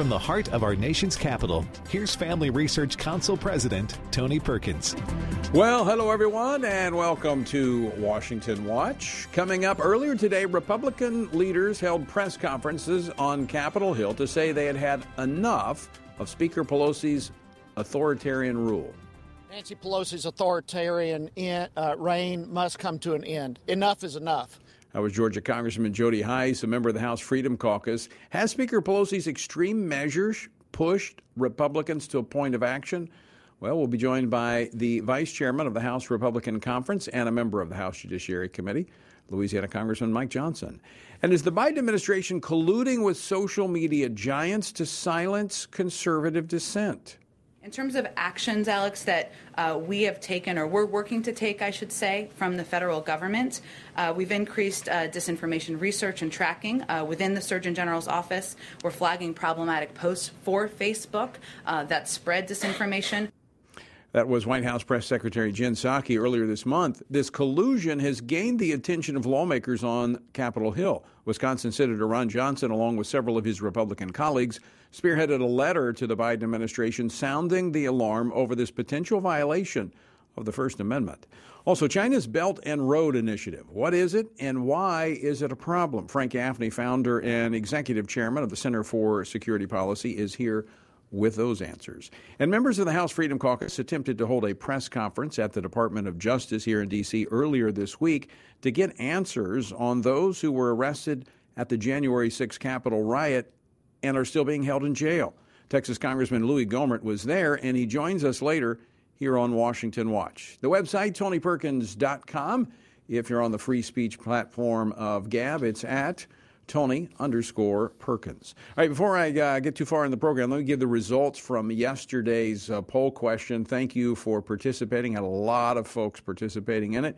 [0.00, 4.96] from the heart of our nation's capital, here's Family Research Council President Tony Perkins.
[5.52, 9.28] Well, hello everyone, and welcome to Washington Watch.
[9.30, 14.64] Coming up earlier today, Republican leaders held press conferences on Capitol Hill to say they
[14.64, 17.30] had had enough of Speaker Pelosi's
[17.76, 18.94] authoritarian rule.
[19.50, 23.58] Nancy Pelosi's authoritarian in, uh, reign must come to an end.
[23.68, 24.60] Enough is enough.
[24.92, 28.08] That was Georgia Congressman Jody Hice, a member of the House Freedom Caucus.
[28.30, 33.08] Has Speaker Pelosi's extreme measures pushed Republicans to a point of action?
[33.60, 37.32] Well, we'll be joined by the Vice Chairman of the House Republican Conference and a
[37.32, 38.88] member of the House Judiciary Committee,
[39.28, 40.80] Louisiana Congressman Mike Johnson.
[41.22, 47.18] And is the Biden administration colluding with social media giants to silence conservative dissent?
[47.62, 51.60] In terms of actions, Alex, that uh, we have taken, or we're working to take,
[51.60, 53.60] I should say, from the federal government,
[53.96, 58.56] uh, we've increased uh, disinformation research and tracking uh, within the Surgeon General's office.
[58.82, 61.32] We're flagging problematic posts for Facebook
[61.66, 63.30] uh, that spread disinformation.
[64.12, 67.02] That was White House Press Secretary Jen Psaki earlier this month.
[67.10, 71.04] This collusion has gained the attention of lawmakers on Capitol Hill.
[71.26, 74.60] Wisconsin Senator Ron Johnson, along with several of his Republican colleagues,
[74.92, 79.92] spearheaded a letter to the Biden administration sounding the alarm over this potential violation
[80.36, 81.26] of the First Amendment.
[81.64, 83.68] Also, China's Belt and Road Initiative.
[83.70, 86.08] What is it and why is it a problem?
[86.08, 90.66] Frank Gaffney, founder and executive chairman of the Center for Security Policy, is here
[91.10, 92.10] with those answers.
[92.38, 95.60] And members of the House Freedom Caucus attempted to hold a press conference at the
[95.60, 97.26] Department of Justice here in D.C.
[97.30, 98.30] earlier this week
[98.62, 103.52] to get answers on those who were arrested at the January 6 Capitol riot
[104.02, 105.34] and are still being held in jail.
[105.68, 108.78] Texas Congressman Louis Gohmert was there, and he joins us later
[109.14, 110.58] here on Washington Watch.
[110.60, 112.68] The website, tonyperkins.com.
[113.08, 116.26] If you're on the free speech platform of Gab, it's at
[116.66, 118.54] Tony underscore Perkins.
[118.76, 120.86] All right, before I uh, get too far in the program, let me give the
[120.86, 123.64] results from yesterday's uh, poll question.
[123.64, 125.12] Thank you for participating.
[125.14, 127.16] Had a lot of folks participating in it.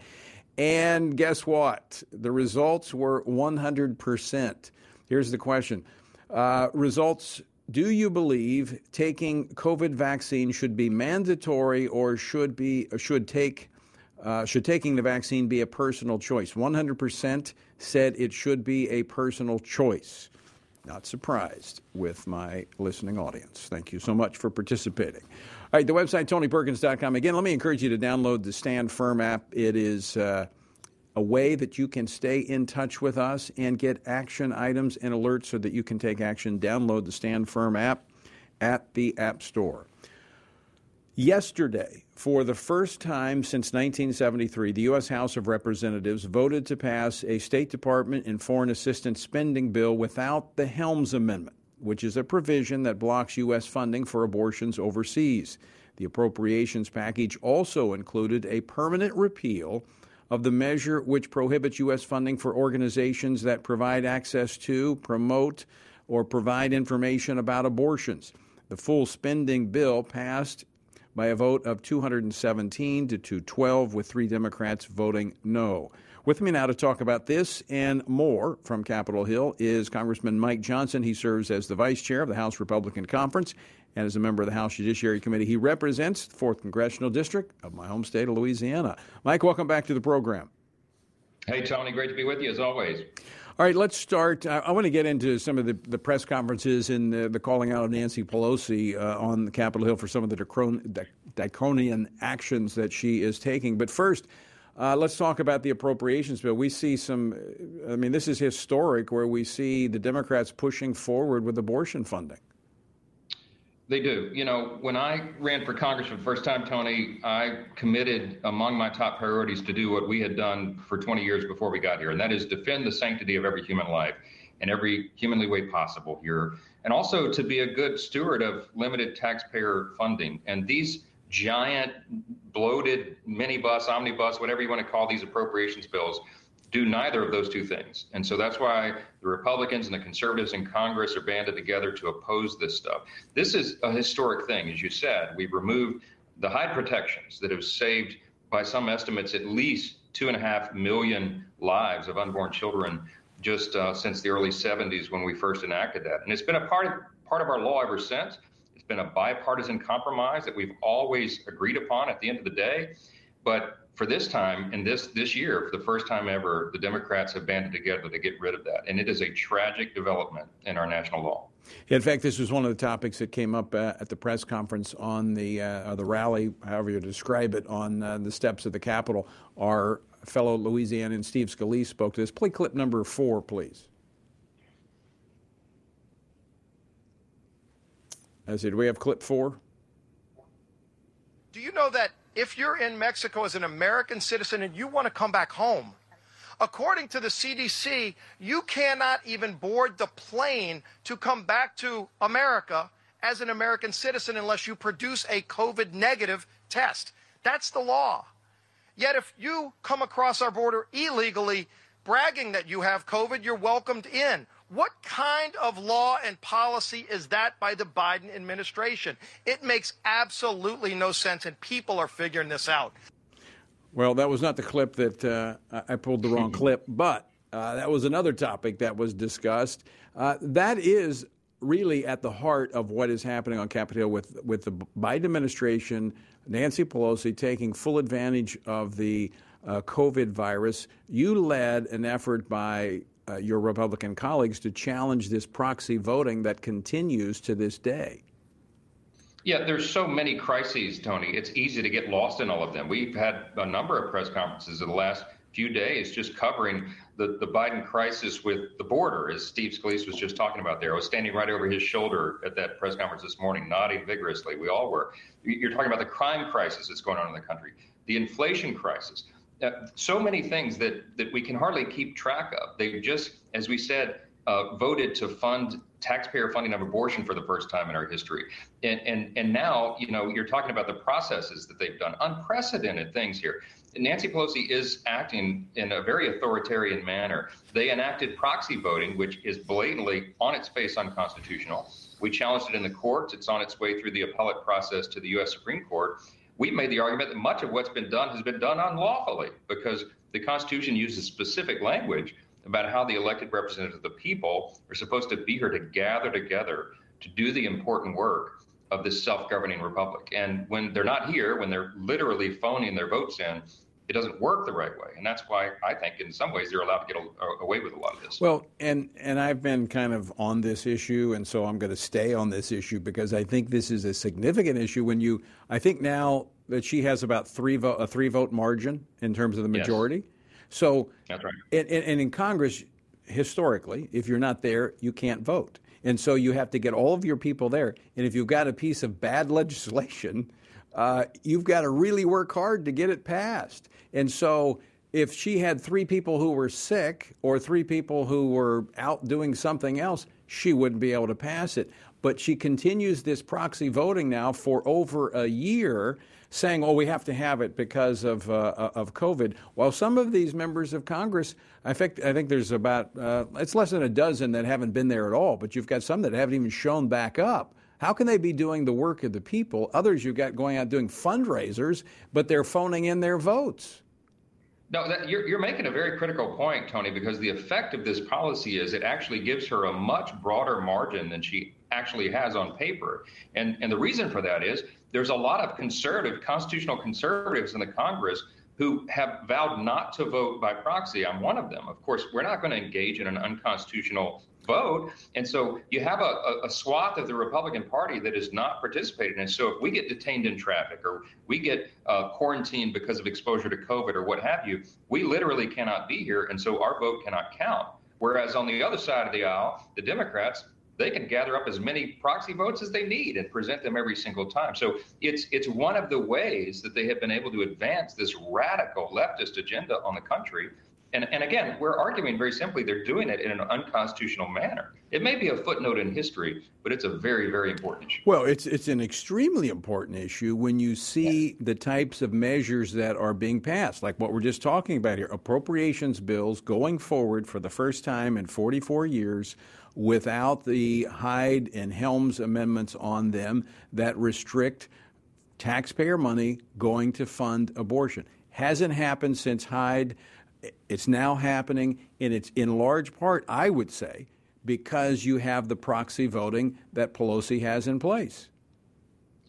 [0.57, 2.03] And guess what?
[2.13, 4.71] The results were 100%.
[5.09, 5.85] Here's the question
[6.33, 13.29] uh, Results Do you believe taking COVID vaccine should be mandatory or should, be, should
[13.29, 13.69] take
[14.23, 16.53] uh, should taking the vaccine be a personal choice?
[16.53, 20.31] 100% said it should be a personal choice.
[20.85, 23.69] Not surprised with my listening audience.
[23.69, 25.23] Thank you so much for participating.
[25.23, 27.17] All right, the website, tonyperkins.com.
[27.17, 29.45] Again, let me encourage you to download the Stand Firm app.
[29.53, 30.47] It is uh,
[31.15, 35.13] a way that you can stay in touch with us and get action items and
[35.13, 36.59] alerts so that you can take action.
[36.59, 38.05] Download the Stand Firm app
[38.61, 39.87] at the App Store.
[41.15, 45.09] Yesterday, for the first time since 1973, the U.S.
[45.09, 50.57] House of Representatives voted to pass a State Department and foreign assistance spending bill without
[50.57, 53.67] the Helms Amendment, which is a provision that blocks U.S.
[53.67, 55.59] funding for abortions overseas.
[55.97, 59.85] The appropriations package also included a permanent repeal
[60.31, 62.03] of the measure which prohibits U.S.
[62.03, 65.65] funding for organizations that provide access to, promote,
[66.09, 68.33] or provide information about abortions.
[68.69, 70.65] The full spending bill passed
[71.15, 75.93] by a vote of 217 to 212, with three Democrats voting no.
[76.25, 80.61] With me now to talk about this and more from Capitol Hill is Congressman Mike
[80.61, 81.03] Johnson.
[81.03, 83.55] He serves as the vice chair of the House Republican Conference
[83.97, 85.45] and as a member of the House Judiciary Committee.
[85.45, 88.97] He represents the 4th Congressional District of my home state of Louisiana.
[89.25, 90.51] Mike, welcome back to the program.
[91.47, 93.01] Hey, Tony, great to be with you as always.
[93.59, 94.47] All right, let's start.
[94.47, 97.41] I, I want to get into some of the, the press conferences and the, the,
[97.41, 102.09] calling out of Nancy Pelosi uh, on the Capitol Hill for some of the draconian
[102.21, 103.77] actions that she is taking.
[103.77, 104.27] But first,
[104.79, 106.55] uh, let's talk about the appropriations bill.
[106.55, 107.35] We see some,
[107.89, 112.39] I mean, this is historic where we see the Democrats pushing forward with abortion funding.
[113.93, 114.31] They do.
[114.33, 118.75] You know, when I ran for Congress for the first time, Tony, I committed among
[118.75, 121.99] my top priorities to do what we had done for 20 years before we got
[121.99, 124.15] here, and that is defend the sanctity of every human life
[124.63, 129.15] in every humanly way possible here, and also to be a good steward of limited
[129.15, 130.41] taxpayer funding.
[130.47, 131.93] And these giant,
[132.55, 136.19] bloated minibus, omnibus, whatever you want to call these appropriations bills,
[136.73, 138.07] do neither of those two things.
[138.13, 142.09] And so that's why the Republicans and the conservatives in Congress are banded together to
[142.09, 143.03] oppose this stuff.
[143.35, 144.71] This is a historic thing.
[144.71, 146.03] As you said, we've removed
[146.39, 148.17] the Hyde protections that have saved,
[148.51, 153.01] by some estimates, at least two and a half million lives of unborn children
[153.41, 156.21] just uh, since the early 70s when we first enacted that.
[156.23, 156.93] And it's been a part of,
[157.27, 158.39] part of our law ever since.
[158.75, 162.51] It's been a bipartisan compromise that we've always agreed upon at the end of the
[162.51, 162.95] day.
[163.43, 167.33] But for this time and this this year, for the first time ever, the Democrats
[167.35, 170.77] have banded together to get rid of that, and it is a tragic development in
[170.77, 171.49] our national law.
[171.89, 174.45] In fact, this was one of the topics that came up uh, at the press
[174.45, 178.73] conference on the uh, the rally, however you describe it, on uh, the steps of
[178.73, 179.29] the Capitol.
[179.59, 182.31] Our fellow Louisianian Steve Scalise spoke to this.
[182.31, 183.89] Play clip number four, please.
[188.49, 189.59] I said, do we have clip four?
[191.53, 195.07] Do you know that if you're in Mexico as an American citizen and you want
[195.07, 195.95] to come back home,
[196.61, 202.91] according to the CDC, you cannot even board the plane to come back to America
[203.23, 207.13] as an American citizen unless you produce a COVID negative test.
[207.43, 208.25] That's the law.
[208.97, 211.69] Yet if you come across our border illegally,
[212.05, 214.47] bragging that you have COVID, you're welcomed in.
[214.73, 219.19] What kind of law and policy is that by the Biden administration?
[219.45, 222.95] It makes absolutely no sense, and people are figuring this out.
[223.93, 227.75] Well, that was not the clip that uh, I pulled the wrong clip, but uh,
[227.75, 229.85] that was another topic that was discussed.
[230.17, 231.27] Uh, that is
[231.61, 235.27] really at the heart of what is happening on Capitol Hill with, with the Biden
[235.27, 236.15] administration,
[236.47, 239.31] Nancy Pelosi taking full advantage of the
[239.67, 240.89] uh, COVID virus.
[241.11, 246.61] You led an effort by uh, your Republican colleagues to challenge this proxy voting that
[246.61, 248.23] continues to this day.
[249.45, 251.29] Yeah, there's so many crises, Tony.
[251.29, 252.89] It's easy to get lost in all of them.
[252.89, 256.85] We've had a number of press conferences in the last few days just covering
[257.17, 260.93] the, the Biden crisis with the border, as Steve Scalise was just talking about there.
[260.93, 264.57] I was standing right over his shoulder at that press conference this morning, nodding vigorously.
[264.57, 265.13] We all were.
[265.45, 267.73] You're talking about the crime crisis that's going on in the country,
[268.07, 269.25] the inflation crisis
[269.63, 272.77] uh, so many things that that we can hardly keep track of.
[272.79, 277.43] They've just, as we said, uh, voted to fund taxpayer funding of abortion for the
[277.43, 278.45] first time in our history,
[278.83, 283.13] and and and now you know you're talking about the processes that they've done, unprecedented
[283.13, 283.63] things here.
[283.95, 287.51] Nancy Pelosi is acting in a very authoritarian manner.
[287.75, 291.93] They enacted proxy voting, which is blatantly on its face unconstitutional.
[292.19, 293.35] We challenged it in the courts.
[293.35, 295.53] It's on its way through the appellate process to the U.S.
[295.53, 296.23] Supreme Court
[296.59, 300.05] we've made the argument that much of what's been done has been done unlawfully because
[300.33, 302.35] the Constitution uses specific language
[302.67, 306.31] about how the elected representatives of the people are supposed to be here to gather
[306.31, 306.89] together
[307.21, 310.29] to do the important work of this self-governing republic.
[310.33, 313.63] And when they're not here, when they're literally phoning their votes in,
[314.09, 316.81] it doesn't work the right way, and that's why I think in some ways they're
[316.81, 317.23] allowed to get
[317.61, 318.41] away with a lot of this.
[318.41, 321.97] Well, and and I've been kind of on this issue, and so I'm going to
[321.97, 325.05] stay on this issue because I think this is a significant issue.
[325.05, 329.07] When you, I think now that she has about three vote a three vote margin
[329.21, 330.17] in terms of the majority.
[330.17, 330.25] Yes.
[330.71, 331.55] So that's right.
[331.71, 332.83] And, and in Congress,
[333.25, 335.79] historically, if you're not there, you can't vote.
[336.05, 337.95] And so you have to get all of your people there.
[338.17, 340.51] And if you've got a piece of bad legislation,
[340.95, 343.89] uh, you've got to really work hard to get it passed.
[344.13, 344.81] And so
[345.13, 349.55] if she had three people who were sick or three people who were out doing
[349.55, 351.91] something else, she wouldn't be able to pass it.
[352.23, 356.19] But she continues this proxy voting now for over a year,
[356.51, 360.19] saying, "Oh, we have to have it because of uh, uh of COVID." While some
[360.19, 364.05] of these members of Congress, I think, I think there's about uh, it's less than
[364.05, 365.57] a dozen that haven't been there at all.
[365.57, 367.75] But you've got some that haven't even shown back up.
[368.03, 369.89] How can they be doing the work of the people?
[369.95, 374.03] Others you've got going out doing fundraisers, but they're phoning in their votes.
[374.91, 378.19] No, that, you're, you're making a very critical point, Tony, because the effect of this
[378.19, 382.77] policy is it actually gives her a much broader margin than she actually has on
[382.77, 383.25] paper.
[383.55, 387.79] And, and the reason for that is there's a lot of conservative, constitutional conservatives in
[387.79, 388.43] the Congress
[388.83, 391.25] who have vowed not to vote by proxy.
[391.25, 391.87] I'm one of them.
[391.87, 395.13] Of course, we're not going to engage in an unconstitutional vote.
[395.37, 399.39] And so you have a, a, swath of the Republican Party that is not participating.
[399.39, 403.29] And so if we get detained in traffic or we get uh, quarantined because of
[403.29, 406.45] exposure to COVID or what have you, we literally cannot be here.
[406.45, 407.87] And so our vote cannot count.
[408.19, 410.65] Whereas on the other side of the aisle, the Democrats,
[410.99, 414.17] they can gather up as many proxy votes as they need and present them every
[414.17, 414.75] single time.
[414.75, 418.35] So it's it's one of the ways that they have been able to advance this
[418.51, 420.71] radical leftist agenda on the country
[421.15, 424.95] and, and again, we're arguing very simply they're doing it in an unconstitutional manner.
[425.11, 428.23] It may be a footnote in history, but it's a very, very important issue.
[428.25, 431.55] Well, it's it's an extremely important issue when you see yeah.
[431.61, 435.27] the types of measures that are being passed, like what we're just talking about here,
[435.27, 439.57] appropriations bills going forward for the first time in 44 years
[439.95, 444.89] without the Hyde and Helms amendments on them that restrict
[445.59, 448.25] taxpayer money going to fund abortion.
[448.51, 450.17] Hasn't happened since Hyde
[450.89, 454.29] it's now happening, and it's in large part, I would say,
[454.65, 458.49] because you have the proxy voting that Pelosi has in place.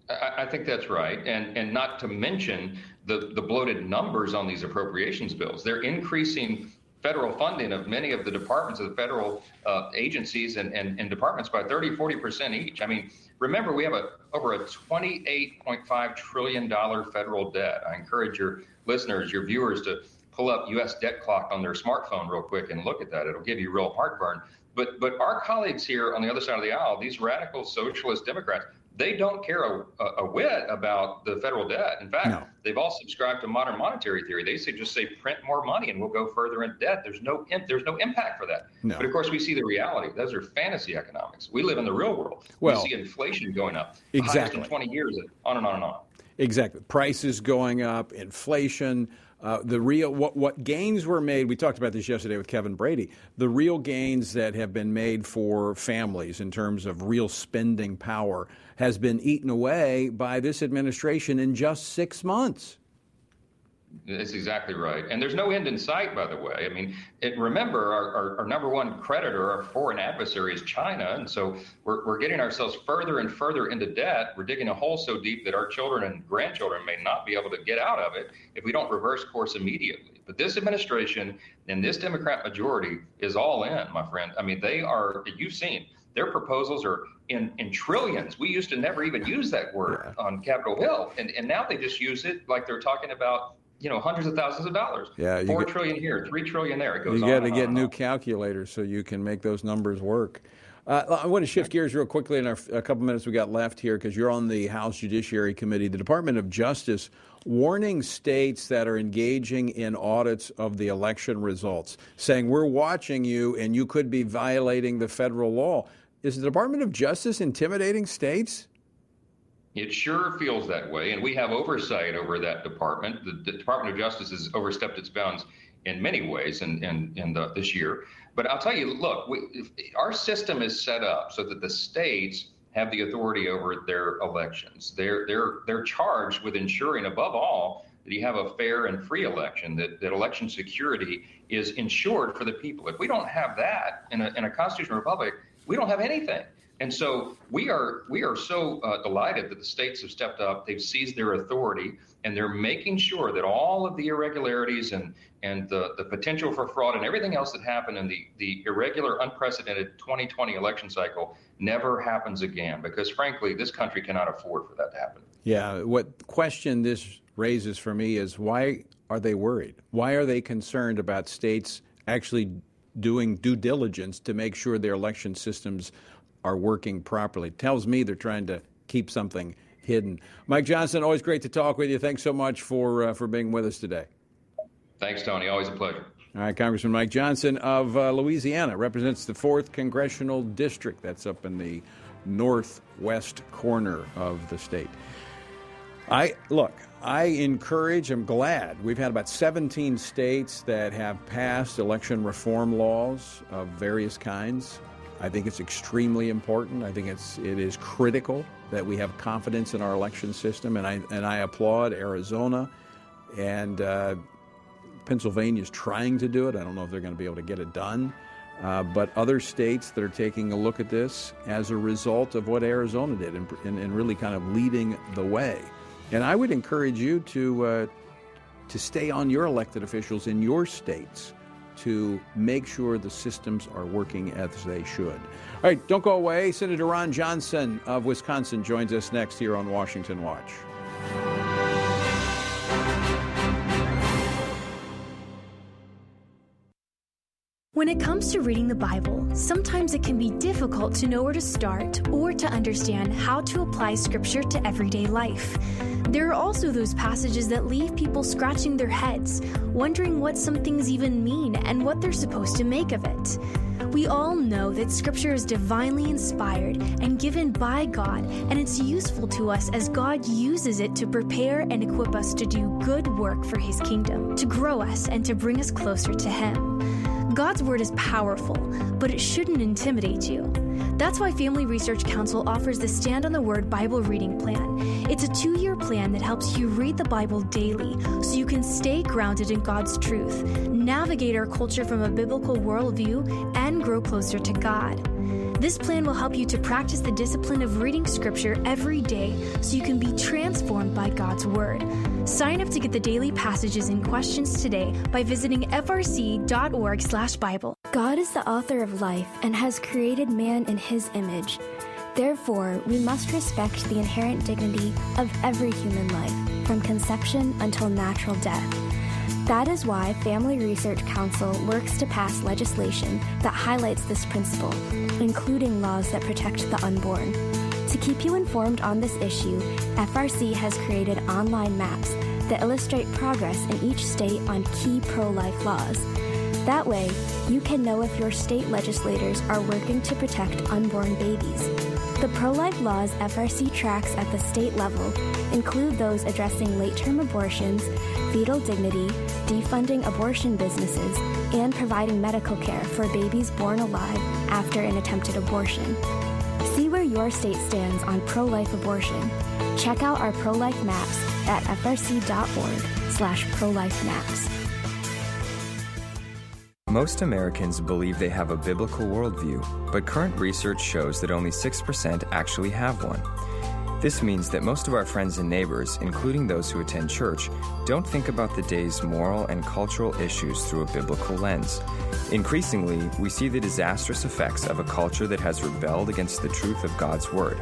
[0.10, 4.64] I, think that's right, and and not to mention the, the bloated numbers on these
[4.64, 5.64] appropriations bills.
[5.64, 6.72] They're increasing
[7.04, 11.10] federal funding of many of the departments of the federal uh, agencies and, and, and,
[11.10, 12.82] departments by 30, 40% each.
[12.82, 16.70] I mean, remember, we have a over a $28.5 trillion
[17.12, 17.84] federal debt.
[17.88, 20.98] I encourage your listeners, your viewers to pull up U.S.
[21.00, 23.28] debt clock on their smartphone real quick and look at that.
[23.28, 24.42] It'll give you real heartburn.
[24.76, 28.26] But, but our colleagues here on the other side of the aisle, these radical socialist
[28.26, 29.86] Democrats, they don't care a,
[30.20, 31.98] a, whit about the federal debt.
[32.02, 32.44] In fact, no.
[32.64, 34.44] they've all subscribed to modern monetary theory.
[34.44, 37.02] They say just say print more money and we'll go further in debt.
[37.04, 38.68] There's no there's no impact for that.
[38.84, 38.98] No.
[38.98, 40.10] But of course, we see the reality.
[40.16, 41.50] Those are fantasy economics.
[41.52, 42.46] We live in the real world.
[42.60, 46.00] Well, we see inflation going up exactly in 20 years, on and on and on.
[46.38, 49.08] Exactly, prices going up, inflation.
[49.42, 51.46] Uh, the real what what gains were made.
[51.46, 53.10] We talked about this yesterday with Kevin Brady.
[53.38, 58.48] The real gains that have been made for families in terms of real spending power
[58.78, 62.78] has been eaten away by this administration in just six months.
[64.08, 65.06] That's exactly right.
[65.10, 66.68] And there's no end in sight, by the way.
[66.70, 71.14] I mean, it, remember, our, our, our, number one creditor, our foreign adversary, is China.
[71.16, 74.34] And so we're, we're getting ourselves further and further into debt.
[74.36, 77.52] We're digging a hole so deep that our children and grandchildren may not be able
[77.52, 80.22] to get out of it if we don't reverse course immediately.
[80.26, 81.38] But this administration
[81.68, 84.32] and this Democrat majority is all in, my friend.
[84.38, 88.38] I mean, they are, you've seen, their proposals are in, in trillions.
[88.40, 90.24] We used to never even use that word yeah.
[90.24, 91.14] on Capitol Hill.
[91.18, 94.36] And, and now they just use it like they're talking about you know hundreds of
[94.36, 95.10] thousands of dollars.
[95.18, 96.96] Yeah, four get, trillion here, three trillion there.
[96.96, 97.20] It goes.
[97.20, 97.90] You got to get new on.
[97.90, 100.42] calculators so you can make those numbers work.
[100.86, 103.50] Uh, I want to shift gears real quickly in our, a couple minutes we got
[103.50, 105.88] left here because you're on the House Judiciary Committee.
[105.88, 107.10] The Department of Justice
[107.46, 113.56] warning states that are engaging in audits of the election results, saying we're watching you
[113.58, 115.86] and you could be violating the federal law.
[116.24, 118.68] Is the Department of Justice intimidating states?
[119.76, 123.26] It sure feels that way, and we have oversight over that department.
[123.26, 125.46] The, the Department of Justice has overstepped its bounds
[125.86, 128.06] in many ways in, in, in the, this year.
[128.36, 132.46] But I'll tell you, look, we, our system is set up so that the states
[132.72, 134.94] have the authority over their elections.
[134.96, 139.26] They're, they're, they're charged with ensuring, above all, that you have a fair and free
[139.26, 142.88] election, that, that election security is ensured for the people.
[142.88, 145.34] If we don't have that in a, in a constitutional republic,
[145.66, 146.44] we don't have anything.
[146.80, 150.66] And so we are we are so uh, delighted that the states have stepped up.
[150.66, 151.94] They've seized their authority,
[152.24, 156.68] and they're making sure that all of the irregularities and and the, the potential for
[156.68, 162.02] fraud and everything else that happened in the the irregular, unprecedented 2020 election cycle never
[162.02, 162.82] happens again.
[162.82, 165.22] Because frankly, this country cannot afford for that to happen.
[165.44, 165.84] Yeah.
[165.84, 169.76] What question this raises for me is why are they worried?
[169.92, 172.52] Why are they concerned about states actually
[173.00, 175.92] doing due diligence to make sure their election systems
[176.44, 177.52] are working properly.
[177.52, 180.20] Tells me they're trying to keep something hidden.
[180.48, 182.00] Mike Johnson, always great to talk with you.
[182.00, 184.06] Thanks so much for uh, for being with us today.
[185.00, 185.48] Thanks, Tony.
[185.48, 186.06] Always a pleasure.
[186.36, 191.04] All right, Congressman Mike Johnson of uh, Louisiana represents the fourth congressional district.
[191.04, 191.84] That's up in the
[192.26, 194.90] northwest corner of the state.
[196.10, 196.74] I look.
[197.04, 198.12] I encourage.
[198.12, 204.18] I'm glad we've had about 17 states that have passed election reform laws of various
[204.18, 204.80] kinds.
[205.20, 206.84] I think it's extremely important.
[206.84, 210.88] I think it's it is critical that we have confidence in our election system, and
[210.88, 212.70] I and I applaud Arizona
[213.38, 214.16] and uh,
[215.04, 216.56] Pennsylvania is trying to do it.
[216.56, 218.14] I don't know if they're going to be able to get it done,
[218.62, 222.48] uh, but other states that are taking a look at this as a result of
[222.48, 225.62] what Arizona did and, and, and really kind of leading the way.
[226.14, 227.88] And I would encourage you to uh,
[228.70, 231.34] to stay on your elected officials in your states
[231.76, 235.20] to make sure the systems are working as they should.
[235.20, 236.52] All right, don't go away.
[236.52, 240.54] Senator Ron Johnson of Wisconsin joins us next here on Washington Watch.
[247.84, 251.34] When it comes to reading the Bible, sometimes it can be difficult to know where
[251.34, 255.58] to start or to understand how to apply Scripture to everyday life.
[256.08, 259.42] There are also those passages that leave people scratching their heads,
[259.74, 263.38] wondering what some things even mean and what they're supposed to make of it.
[263.92, 269.28] We all know that Scripture is divinely inspired and given by God, and it's useful
[269.28, 273.44] to us as God uses it to prepare and equip us to do good work
[273.44, 277.13] for His kingdom, to grow us, and to bring us closer to Him.
[277.34, 278.56] God's word is powerful,
[279.00, 280.52] but it shouldn't intimidate you.
[280.98, 284.78] That's why Family Research Council offers the Stand on the Word Bible Reading Plan.
[285.10, 288.62] It's a two year plan that helps you read the Bible daily so you can
[288.62, 294.38] stay grounded in God's truth, navigate our culture from a biblical worldview, and grow closer
[294.38, 295.13] to God.
[295.64, 299.78] This plan will help you to practice the discipline of reading Scripture every day so
[299.78, 301.82] you can be transformed by God's Word.
[302.28, 307.78] Sign up to get the daily passages and questions today by visiting frc.org/bible.
[307.94, 311.60] God is the author of life and has created man in his image.
[312.14, 318.36] Therefore, we must respect the inherent dignity of every human life, from conception until natural
[318.42, 318.93] death.
[319.48, 324.72] That is why Family Research Council works to pass legislation that highlights this principle,
[325.22, 327.34] including laws that protect the unborn.
[327.90, 329.60] To keep you informed on this issue,
[329.96, 332.14] FRC has created online maps
[332.48, 336.00] that illustrate progress in each state on key pro life laws.
[336.66, 337.12] That way,
[337.50, 341.93] you can know if your state legislators are working to protect unborn babies.
[342.24, 345.12] The pro life laws FRC tracks at the state level
[345.52, 347.84] include those addressing late term abortions,
[348.32, 349.10] fetal dignity,
[349.46, 351.18] defunding abortion businesses,
[351.54, 355.98] and providing medical care for babies born alive after an attempted abortion.
[356.76, 359.30] See where your state stands on pro life abortion.
[359.78, 364.63] Check out our pro life maps at frc.org slash pro life maps.
[366.94, 372.24] Most Americans believe they have a biblical worldview, but current research shows that only 6%
[372.32, 373.20] actually have one.
[374.00, 377.50] This means that most of our friends and neighbors, including those who attend church,
[377.88, 381.82] don't think about the day's moral and cultural issues through a biblical lens.
[382.32, 386.84] Increasingly, we see the disastrous effects of a culture that has rebelled against the truth
[386.84, 387.58] of God's Word.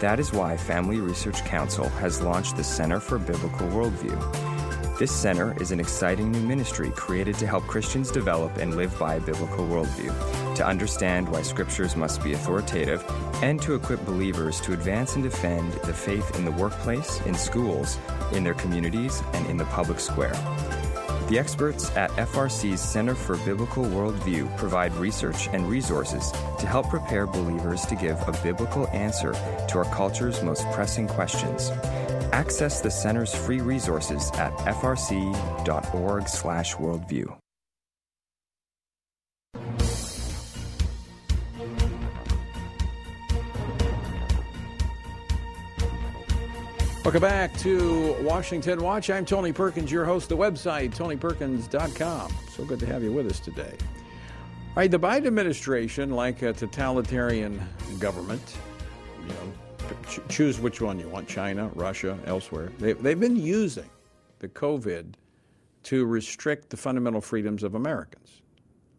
[0.00, 4.53] That is why Family Research Council has launched the Center for Biblical Worldview.
[4.96, 9.16] This center is an exciting new ministry created to help Christians develop and live by
[9.16, 13.04] a biblical worldview, to understand why scriptures must be authoritative,
[13.42, 17.98] and to equip believers to advance and defend the faith in the workplace, in schools,
[18.34, 20.34] in their communities, and in the public square.
[21.28, 27.26] The experts at FRC's Center for Biblical Worldview provide research and resources to help prepare
[27.26, 31.72] believers to give a biblical answer to our culture's most pressing questions.
[32.34, 37.36] Access the center's free resources at frc.org/worldview.
[47.04, 49.10] Welcome back to Washington Watch.
[49.10, 50.28] I'm Tony Perkins, your host.
[50.28, 52.32] The website, tonyperkins.com.
[52.50, 53.76] So good to have you with us today.
[53.78, 57.62] All right, the Biden administration, like a totalitarian
[58.00, 58.56] government,
[59.22, 59.52] you know,
[60.28, 62.70] choose which one you want China, Russia, elsewhere.
[62.78, 63.88] They, they've been using
[64.38, 65.14] the COVID
[65.84, 68.42] to restrict the fundamental freedoms of Americans.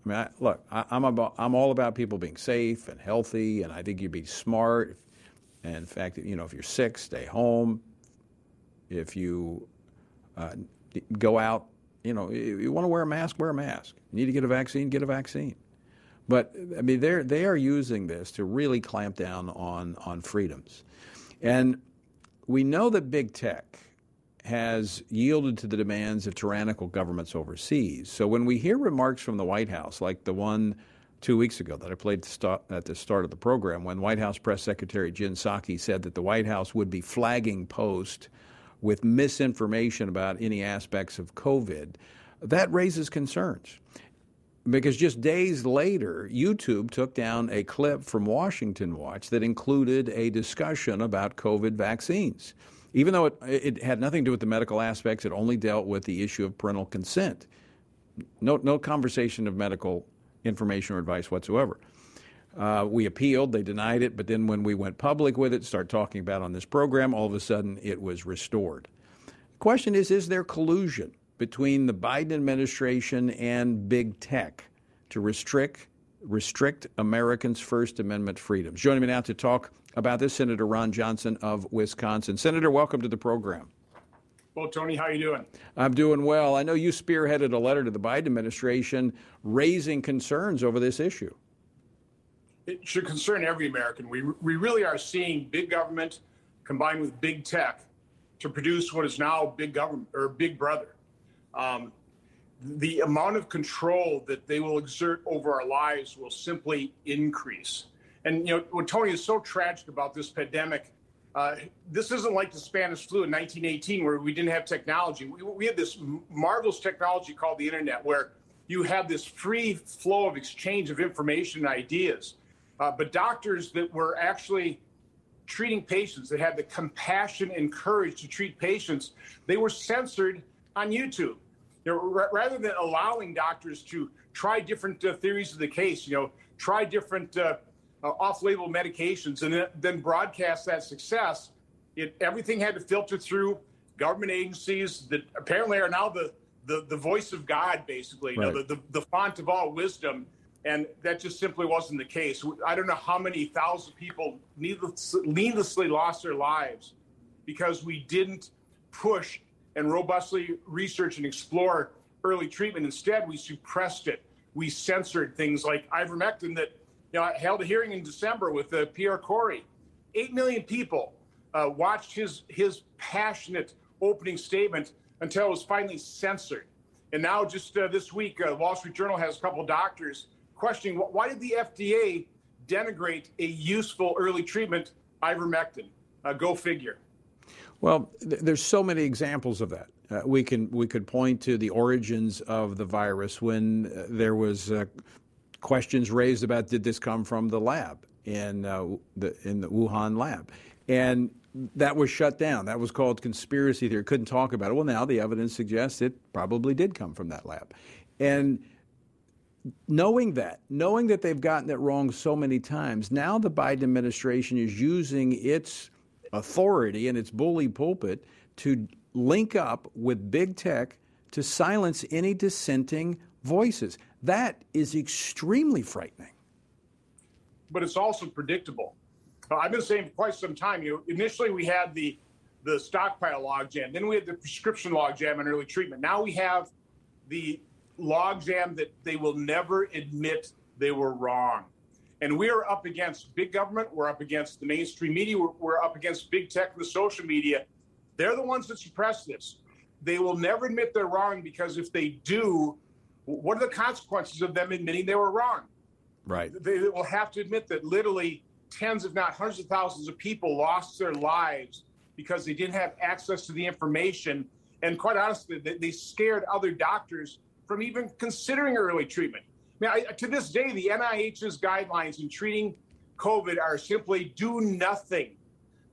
[0.06, 3.63] I mean, I, look, I, am about, I'm all about people being safe and healthy,
[3.63, 4.98] and I think you'd be smart.
[5.63, 7.82] And in fact, you know, if you're sick, stay home.
[8.89, 9.67] If you
[10.38, 10.54] uh,
[11.17, 11.65] go out,
[12.04, 13.95] you know, you, you want to wear a mask, wear a mask.
[14.12, 15.56] You need to get a vaccine, get a vaccine.
[16.28, 20.84] But I mean, they're they are using this to really clamp down on on freedoms,
[21.42, 21.82] and
[22.48, 23.80] we know that big tech
[24.44, 28.12] has yielded to the demands of tyrannical governments overseas.
[28.12, 30.76] So when we hear remarks from the White House, like the one
[31.22, 32.28] two weeks ago that I played
[32.70, 36.14] at the start of the program, when White House Press Secretary Jen Psaki said that
[36.14, 38.30] the White House would be flagging posts
[38.82, 41.96] with misinformation about any aspects of COVID,
[42.42, 43.80] that raises concerns
[44.69, 50.30] because just days later, YouTube took down a clip from Washington Watch that included a
[50.30, 52.56] discussion about COVID vaccines.
[52.93, 55.86] Even though it, it had nothing to do with the medical aspects, it only dealt
[55.86, 57.45] with the issue of parental consent.
[58.41, 60.06] No, no conversation of medical
[60.45, 61.80] information or advice whatsoever.
[62.58, 65.89] Uh, we appealed, they denied it, but then when we went public with it, start
[65.89, 68.88] talking about on this program, all of a sudden it was restored.
[69.25, 71.12] The question is is there collusion?
[71.38, 74.63] Between the Biden administration and big tech
[75.10, 75.88] to restrict
[76.21, 78.82] restrict Americans' First Amendment freedoms.
[78.82, 82.36] Joining me now to talk about this, Senator Ron Johnson of Wisconsin.
[82.36, 83.69] Senator, welcome to the program.
[84.56, 85.45] Well, Tony, how are you doing?
[85.78, 86.56] I'm doing well.
[86.56, 91.34] I know you spearheaded a letter to the Biden administration raising concerns over this issue.
[92.65, 94.10] It should concern every American.
[94.10, 96.21] We, we really are seeing big government
[96.63, 97.82] combined with big tech
[98.39, 100.95] to produce what is now big government or big brother
[101.56, 101.91] um,
[102.62, 107.86] the amount of control that they will exert over our lives will simply increase.
[108.24, 110.91] And you know what Tony is so tragic about this pandemic.
[111.36, 111.56] Uh,
[111.91, 115.26] this isn't like the Spanish flu in 1918, where we didn't have technology.
[115.26, 115.98] We, we had this
[116.32, 118.32] marvelous technology called the internet, where
[118.68, 122.36] you have this free flow of exchange of information and ideas.
[122.80, 124.80] Uh, but doctors that were actually
[125.46, 129.12] treating patients, that had the compassion and courage to treat patients,
[129.46, 130.41] they were censored
[130.76, 131.36] on YouTube.
[131.86, 136.08] You know, r- rather than allowing doctors to try different uh, theories of the case,
[136.08, 137.58] you know, try different uh,
[138.04, 141.52] uh off-label medications, and then broadcast that success,
[141.95, 143.60] it, everything had to filter through
[143.98, 146.34] government agencies that apparently are now the
[146.65, 148.54] the, the voice of God, basically, you right.
[148.54, 150.26] know, the, the, the font of all wisdom.
[150.65, 152.43] And that just simply wasn't the case.
[152.65, 156.93] I don't know how many thousand people needless, needlessly lost their lives
[157.45, 158.50] because we didn't
[158.91, 159.41] push
[159.76, 161.92] and robustly research and explore
[162.24, 162.86] early treatment.
[162.86, 164.24] Instead, we suppressed it.
[164.54, 166.72] We censored things like ivermectin that
[167.14, 169.66] you know, I held a hearing in December with uh, Pierre Kory.
[170.16, 171.14] Eight million people
[171.54, 176.66] uh, watched his his passionate opening statement until it was finally censored.
[177.14, 180.98] And now, just uh, this week, uh, Wall Street Journal has a couple doctors questioning
[180.98, 182.26] why did the FDA
[182.68, 185.88] denigrate a useful early treatment, ivermectin?
[186.24, 186.98] Uh, go figure.
[187.82, 189.88] Well, th- there's so many examples of that.
[190.10, 194.36] Uh, we can we could point to the origins of the virus when uh, there
[194.36, 194.86] was uh,
[195.62, 200.52] questions raised about did this come from the lab in the in the Wuhan lab,
[200.88, 201.30] and
[201.76, 202.66] that was shut down.
[202.66, 204.04] That was called conspiracy theory.
[204.04, 204.74] Couldn't talk about it.
[204.74, 207.74] Well, now the evidence suggests it probably did come from that lab.
[208.20, 208.64] And
[209.88, 214.58] knowing that, knowing that they've gotten it wrong so many times, now the Biden administration
[214.58, 215.92] is using its
[216.34, 218.26] authority and its bully pulpit
[218.58, 220.98] to link up with big tech
[221.32, 223.98] to silence any dissenting voices.
[224.24, 226.32] That is extremely frightening.
[227.72, 228.96] But it's also predictable.
[229.52, 230.82] I've been saying for quite some time.
[230.82, 232.18] You know, initially we had the
[232.64, 236.02] the stockpile logjam, then we had the prescription logjam and early treatment.
[236.02, 236.72] Now we have
[237.30, 237.60] the
[238.00, 241.66] logjam that they will never admit they were wrong.
[242.21, 243.93] And we are up against big government.
[243.93, 245.38] We're up against the mainstream media.
[245.38, 247.65] We're, we're up against big tech and the social media.
[248.17, 249.58] They're the ones that suppress this.
[250.01, 252.78] They will never admit they're wrong because if they do,
[253.25, 255.62] what are the consequences of them admitting they were wrong?
[256.25, 256.51] Right.
[256.63, 260.58] They will have to admit that literally tens, if not hundreds of thousands of people
[260.58, 261.84] lost their lives
[262.15, 264.45] because they didn't have access to the information.
[264.84, 269.43] And quite honestly, they, they scared other doctors from even considering early treatment.
[269.82, 272.76] I mean, I, to this day, the NIH's guidelines in treating
[273.18, 275.32] COVID are simply do nothing.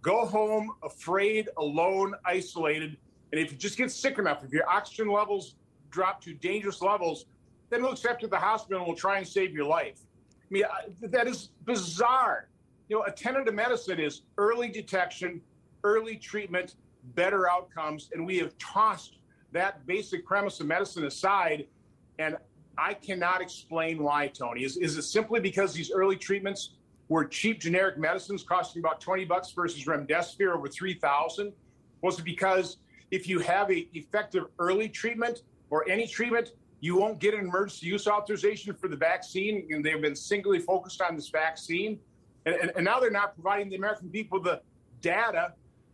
[0.02, 2.96] Go home afraid, alone, isolated.
[3.32, 5.54] And if you just get sick enough, if your oxygen levels
[5.90, 7.26] drop to dangerous levels,
[7.70, 10.00] then we'll accept you at the hospital and we'll try and save your life.
[10.30, 10.64] I mean,
[11.02, 12.48] that is bizarre
[12.92, 15.40] you know, a tenet of medicine is early detection,
[15.82, 16.74] early treatment,
[17.14, 18.10] better outcomes.
[18.12, 19.16] And we have tossed
[19.52, 21.66] that basic premise of medicine aside.
[22.18, 22.36] And
[22.82, 24.64] I cannot explain why, Tony.
[24.64, 26.70] Is, is it simply because these early treatments
[27.08, 31.52] were cheap generic medicines costing about 20 bucks versus remdesivir over 3,000?
[32.00, 32.78] Was it because
[33.12, 37.86] if you have a effective early treatment or any treatment, you won't get an emergency
[37.86, 42.00] use authorization for the vaccine, and they've been singly focused on this vaccine.
[42.46, 44.60] And, and, and now they're not providing the American people the
[45.00, 45.52] data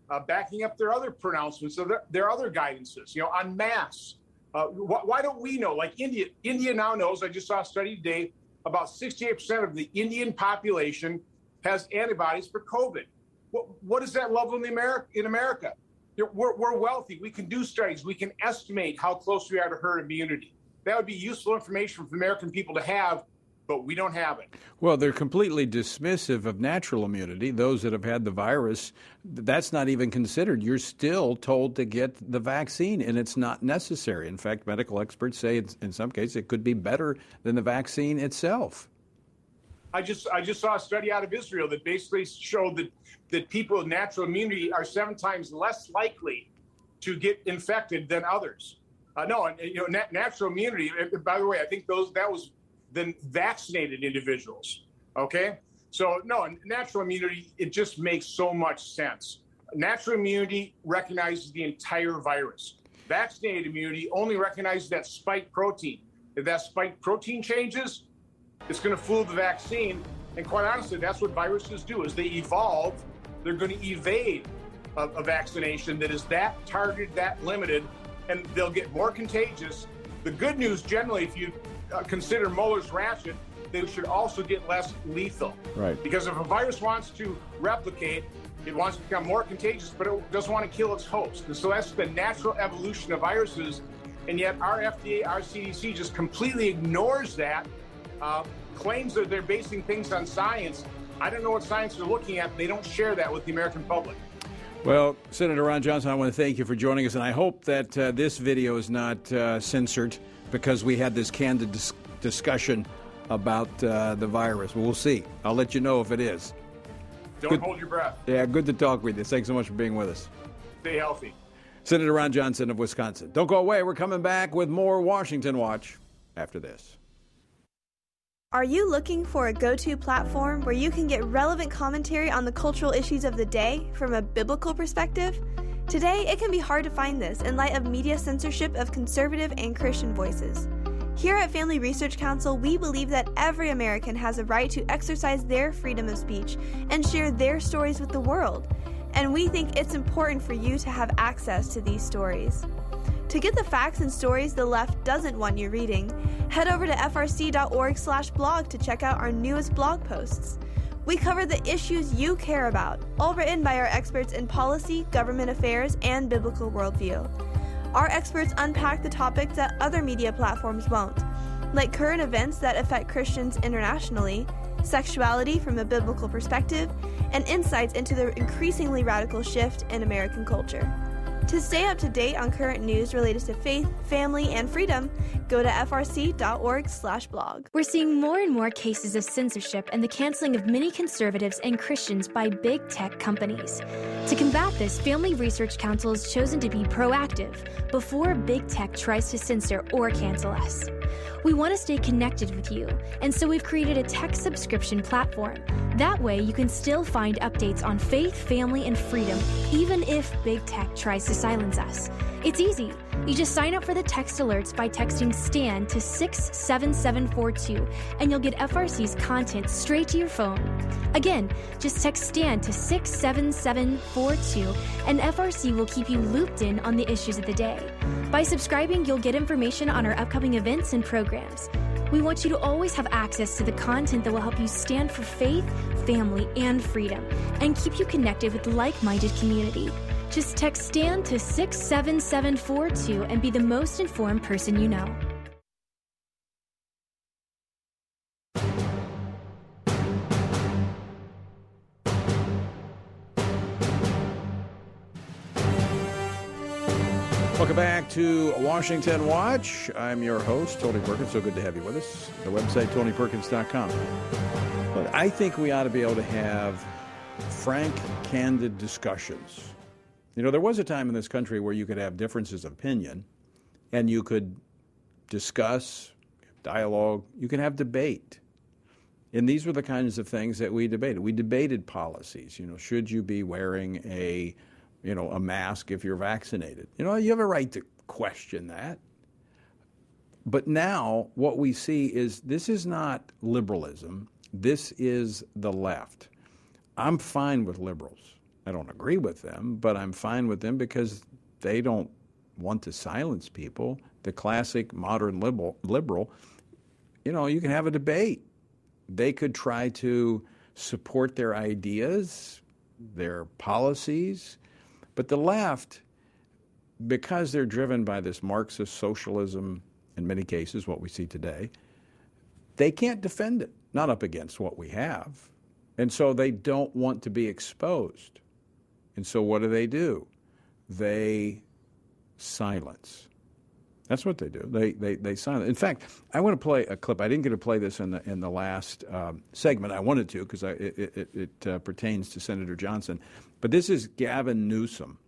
[0.09, 4.15] uh, backing up their other pronouncements, their, their other guidances, you know, on masks.
[4.55, 5.75] Uh, wh- why don't we know?
[5.75, 7.23] Like India, India now knows.
[7.23, 8.33] I just saw a study today.
[8.67, 11.21] About 68% of the Indian population
[11.65, 13.05] has antibodies for COVID.
[13.51, 15.07] What, what is that level in the America?
[15.15, 15.73] In America,
[16.17, 17.19] we're, we're wealthy.
[17.21, 18.05] We can do studies.
[18.05, 20.53] We can estimate how close we are to herd immunity.
[20.85, 23.25] That would be useful information for American people to have
[23.69, 24.49] but we don't have it.
[24.81, 27.51] Well, they're completely dismissive of natural immunity.
[27.51, 28.93] Those that have had the virus,
[29.25, 30.63] that's not even considered.
[30.63, 34.27] You're still told to get the vaccine, and it's not necessary.
[34.27, 38.19] In fact, medical experts say in some cases it could be better than the vaccine
[38.19, 38.89] itself.
[39.93, 42.93] I just I just saw a study out of Israel that basically showed that
[43.31, 46.49] that people with natural immunity are seven times less likely
[47.01, 48.77] to get infected than others.
[49.17, 50.91] Uh, no, and you know, nat- natural immunity.
[51.23, 52.51] By the way, I think those that was
[52.93, 54.85] than vaccinated individuals.
[55.17, 55.59] Okay.
[55.91, 59.39] So, no, natural immunity, it just makes so much sense.
[59.75, 62.75] Natural immunity recognizes the entire virus.
[63.09, 66.01] Vaccinated immunity only recognizes that spike protein.
[66.37, 68.03] If that spike protein changes,
[68.69, 70.05] it's going to fool the vaccine.
[70.37, 72.95] And quite honestly, that's what viruses do: is they evolve.
[73.43, 74.47] They're going to evade
[74.97, 77.83] a, a vaccination that is that targeted, that limited,
[78.29, 79.87] and they'll get more contagious.
[80.25, 81.53] The good news, generally, if you
[81.93, 83.37] uh, consider Muller's ratchet,
[83.73, 85.55] they should also get less lethal.
[85.77, 86.03] Right.
[86.03, 88.25] Because if a virus wants to replicate,
[88.67, 91.47] it wants to become more contagious, but it doesn't want to kill its host.
[91.47, 93.83] And so that's the natural evolution of viruses.
[94.27, 97.67] And yet our FDA, our CDC just completely ignores that
[98.21, 100.85] uh, claims that they're basing things on science.
[101.21, 102.57] I don't know what science they're looking at.
[102.57, 104.17] They don't share that with the American public.
[104.85, 107.65] Well, Senator Ron Johnson, I want to thank you for joining us, and I hope
[107.65, 110.17] that uh, this video is not uh, censored
[110.51, 112.87] because we had this candid dis- discussion
[113.31, 114.75] about uh, the virus.
[114.75, 115.25] We'll see.
[115.45, 116.55] I'll let you know if it is.
[117.41, 117.61] Don't Good.
[117.61, 118.19] hold your breath.
[118.27, 119.25] Yeah, good to talk with you.
[119.25, 120.29] Thanks so much for being with us.
[120.81, 121.35] Stay healthy.
[121.85, 123.31] Senator Ron Johnson of Wisconsin.
[123.33, 123.83] Don't go away.
[123.83, 125.97] We're coming back with more Washington Watch
[126.37, 126.97] after this.
[128.53, 132.45] Are you looking for a go to platform where you can get relevant commentary on
[132.47, 135.39] the cultural issues of the day from a biblical perspective?
[135.89, 139.55] Today, it can be hard to find this in light of media censorship of conservative
[139.57, 140.69] and Christian voices.
[141.17, 145.47] Here at Family Research Council, we believe that every American has a right to exercise
[145.47, 146.59] their freedom of speech
[146.91, 148.69] and share their stories with the world.
[149.15, 152.67] And we think it's important for you to have access to these stories.
[153.31, 156.13] To get the facts and stories the left doesn't want you reading,
[156.51, 160.59] head over to frc.org/blog to check out our newest blog posts.
[161.09, 165.49] We cover the issues you care about, all written by our experts in policy, government
[165.49, 167.27] affairs, and biblical worldview.
[167.95, 171.19] Our experts unpack the topics that other media platforms won't,
[171.73, 174.47] like current events that affect Christians internationally,
[174.85, 176.91] sexuality from a biblical perspective,
[177.33, 180.87] and insights into the increasingly radical shift in American culture.
[181.49, 185.11] To stay up to date on current news related to faith, family, and freedom,
[185.49, 187.67] go to frc.org/blog.
[187.73, 191.79] We're seeing more and more cases of censorship and the canceling of many conservatives and
[191.79, 193.81] Christians by big tech companies.
[194.29, 197.55] To combat this, Family Research Council has chosen to be proactive
[197.91, 200.85] before big tech tries to censor or cancel us.
[201.45, 202.89] We want to stay connected with you,
[203.21, 205.57] and so we've created a tech subscription platform.
[205.97, 209.39] That way, you can still find updates on faith, family, and freedom,
[209.73, 212.11] even if big tech tries to silence us.
[212.45, 212.93] It's easy.
[213.29, 217.87] You just sign up for the text alerts by texting STAN to 67742,
[218.21, 220.59] and you'll get FRC's content straight to your phone.
[221.13, 224.75] Again, just text STAN to 67742,
[225.07, 227.79] and FRC will keep you looped in on the issues of the day.
[228.31, 231.69] By subscribing, you'll get information on our upcoming events and programs.
[232.11, 235.13] We want you to always have access to the content that will help you stand
[235.13, 235.71] for faith,
[236.07, 237.23] family, and freedom,
[237.61, 239.93] and keep you connected with like minded community.
[240.31, 245.07] Just text STAN to 67742 and be the most informed person you know.
[257.59, 259.91] Welcome back to Washington Watch.
[259.97, 261.31] I'm your host, Tony Perkins.
[261.31, 262.31] So good to have you with us.
[262.45, 263.89] The website, tonyperkins.com.
[264.95, 266.87] Look, I think we ought to be able to have
[267.51, 269.75] frank, candid discussions.
[270.39, 272.73] You know, there was a time in this country where you could have differences of
[272.73, 273.25] opinion
[273.91, 274.55] and you could
[275.29, 276.13] discuss,
[276.63, 278.39] dialogue, you can have debate.
[279.33, 281.19] And these were the kinds of things that we debated.
[281.19, 282.57] We debated policies.
[282.57, 284.55] You know, should you be wearing a
[285.03, 286.89] you know, a mask if you're vaccinated.
[286.99, 288.99] You know, you have a right to question that.
[290.47, 294.29] But now what we see is this is not liberalism.
[294.53, 296.29] This is the left.
[296.97, 298.38] I'm fine with liberals.
[298.69, 301.23] I don't agree with them, but I'm fine with them because
[301.61, 302.11] they don't
[302.59, 303.99] want to silence people.
[304.25, 306.31] The classic modern liberal, liberal
[307.29, 308.43] you know, you can have a debate.
[309.11, 310.43] They could try to
[310.75, 312.63] support their ideas,
[313.15, 314.57] their policies,
[315.15, 316.01] but the left,
[317.07, 319.83] because they're driven by this Marxist socialism,
[320.17, 321.71] in many cases, what we see today,
[322.77, 325.51] they can't defend it, not up against what we have.
[325.99, 328.41] And so they don't want to be exposed.
[329.19, 330.29] And so what do they do?
[330.89, 331.65] They
[332.37, 333.27] silence.
[334.07, 334.61] That's what they do.
[334.65, 335.69] They, they, they silence.
[335.69, 337.21] In fact, I want to play a clip.
[337.21, 339.93] I didn't get to play this in the, in the last um, segment.
[339.93, 343.19] I wanted to because it, it, it uh, pertains to Senator Johnson.
[343.61, 345.19] But this is Gavin Newsom,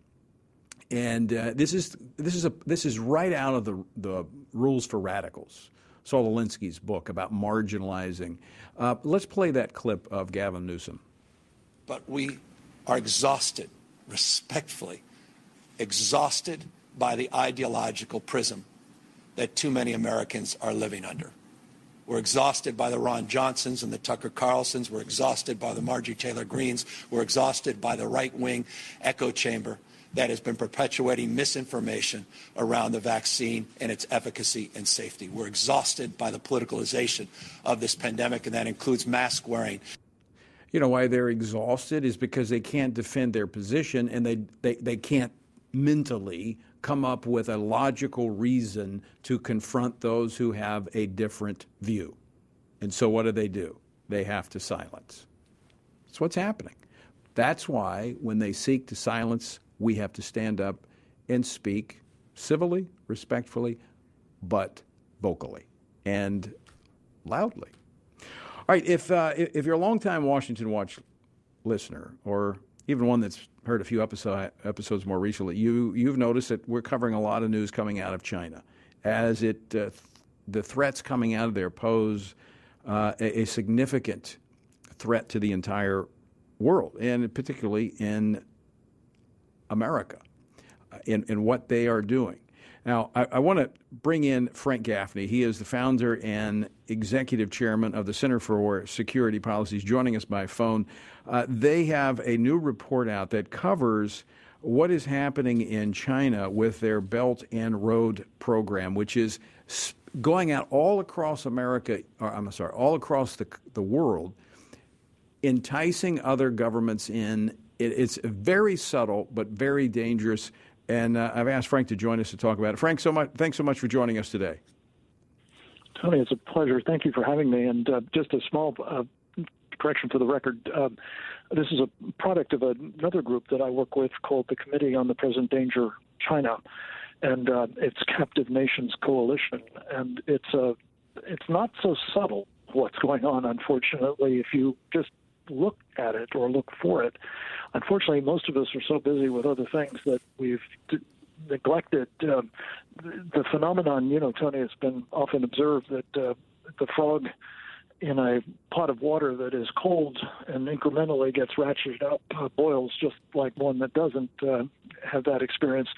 [0.89, 4.23] and uh, this is this is a this is right out of the the
[4.53, 5.69] Rules for Radicals,
[6.05, 8.37] Saul Alinsky's book about marginalizing.
[8.77, 11.01] Uh, let's play that clip of Gavin Newsom.
[11.87, 12.39] But we
[12.87, 13.69] are exhausted,
[14.07, 15.01] respectfully,
[15.79, 16.65] exhausted
[16.97, 18.65] by the ideological prism
[19.35, 21.31] that too many Americans are living under.
[22.05, 24.89] We're exhausted by the Ron Johnsons and the Tucker Carlsons.
[24.89, 26.85] We're exhausted by the Marjorie Taylor Greenes.
[27.09, 28.65] We're exhausted by the right wing
[28.99, 29.79] echo chamber
[30.13, 32.25] that has been perpetuating misinformation
[32.57, 35.29] around the vaccine and its efficacy and safety.
[35.29, 37.27] We're exhausted by the politicalization
[37.65, 39.79] of this pandemic, and that includes mask wearing.
[40.71, 44.75] You know why they're exhausted is because they can't defend their position and they, they,
[44.75, 45.31] they can't
[45.73, 52.15] mentally come up with a logical reason to confront those who have a different view.
[52.81, 53.77] And so what do they do?
[54.09, 55.27] They have to silence.
[56.05, 56.75] That's what's happening.
[57.35, 60.87] That's why when they seek to silence, we have to stand up
[61.29, 62.01] and speak
[62.35, 63.77] civilly, respectfully,
[64.43, 64.81] but
[65.21, 65.65] vocally
[66.05, 66.53] and
[67.25, 67.69] loudly.
[68.69, 70.99] All right, if, uh, if you're a longtime Washington Watch
[71.63, 76.49] listener, or even one that's heard a few episode, episodes more recently, you, you've noticed
[76.49, 78.63] that we're covering a lot of news coming out of China
[79.03, 79.93] as it, uh, th-
[80.47, 82.35] the threats coming out of there pose
[82.87, 84.37] uh, a, a significant
[84.99, 86.07] threat to the entire
[86.59, 88.43] world, and particularly in
[89.71, 90.19] America,
[90.91, 92.39] uh, in, in what they are doing.
[92.85, 95.27] Now, I, I want to bring in Frank Gaffney.
[95.27, 100.25] He is the founder and executive chairman of the Center for Security Policies, joining us
[100.25, 100.87] by phone.
[101.27, 104.23] Uh, they have a new report out that covers
[104.61, 109.39] what is happening in China with their Belt and Road program, which is
[110.19, 114.33] going out all across America, or I'm sorry, all across the, the world,
[115.43, 117.57] enticing other governments in.
[117.79, 120.51] It, it's very subtle but very dangerous.
[120.91, 122.77] And uh, I've asked Frank to join us to talk about it.
[122.77, 124.59] Frank, so much, thanks so much for joining us today.
[126.01, 126.81] Tony, it's a pleasure.
[126.85, 127.65] Thank you for having me.
[127.65, 129.03] And uh, just a small uh,
[129.79, 130.69] correction for the record.
[130.75, 130.89] Uh,
[131.51, 135.07] this is a product of another group that I work with called the Committee on
[135.07, 135.91] the Present Danger
[136.27, 136.57] China,
[137.21, 140.75] and uh, it's Captive Nations Coalition, and it's a
[141.27, 143.43] it's not so subtle what's going on.
[143.43, 145.09] Unfortunately, if you just
[145.49, 147.17] look at it or look for it,
[147.73, 150.99] unfortunately, most of us are so busy with other things that we've d-
[151.49, 152.51] neglected um,
[153.03, 154.09] the phenomenon.
[154.09, 156.33] You know, Tony, it's been often observed that uh,
[156.79, 157.27] the frog
[158.01, 158.41] in a
[158.73, 163.55] pot of water that is cold and incrementally gets ratcheted up uh, boils just like
[163.57, 164.63] one that doesn't uh,
[165.03, 165.89] have that experience.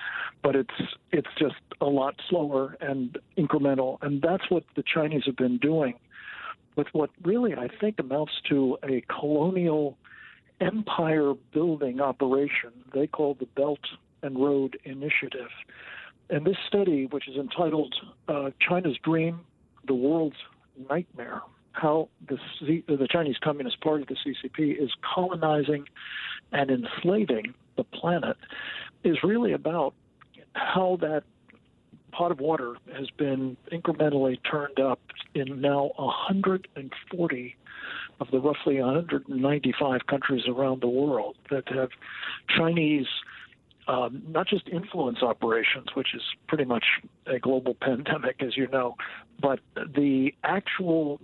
[0.44, 0.76] But it's
[1.12, 4.00] it's just a lot slower and incremental.
[4.02, 5.96] And that's what the chinese have been doing
[6.76, 9.98] with what really i think amounts to a colonial
[10.62, 13.80] empire building operation they call the belt
[14.22, 15.50] and road initiative.
[16.30, 17.94] And this study which is entitled
[18.28, 19.42] uh, china's dream
[19.86, 20.38] the world's
[20.90, 21.42] nightmare
[21.74, 25.86] how the, C- the Chinese Communist Party, the CCP, is colonizing
[26.52, 28.38] and enslaving the planet
[29.04, 29.94] is really about
[30.54, 31.24] how that
[32.16, 35.00] pot of water has been incrementally turned up
[35.34, 37.56] in now 140
[38.20, 41.90] of the roughly 195 countries around the world that have
[42.56, 43.08] Chinese
[43.88, 46.86] um, not just influence operations, which is pretty much
[47.26, 48.96] a global pandemic, as you know,
[49.42, 51.20] but the actual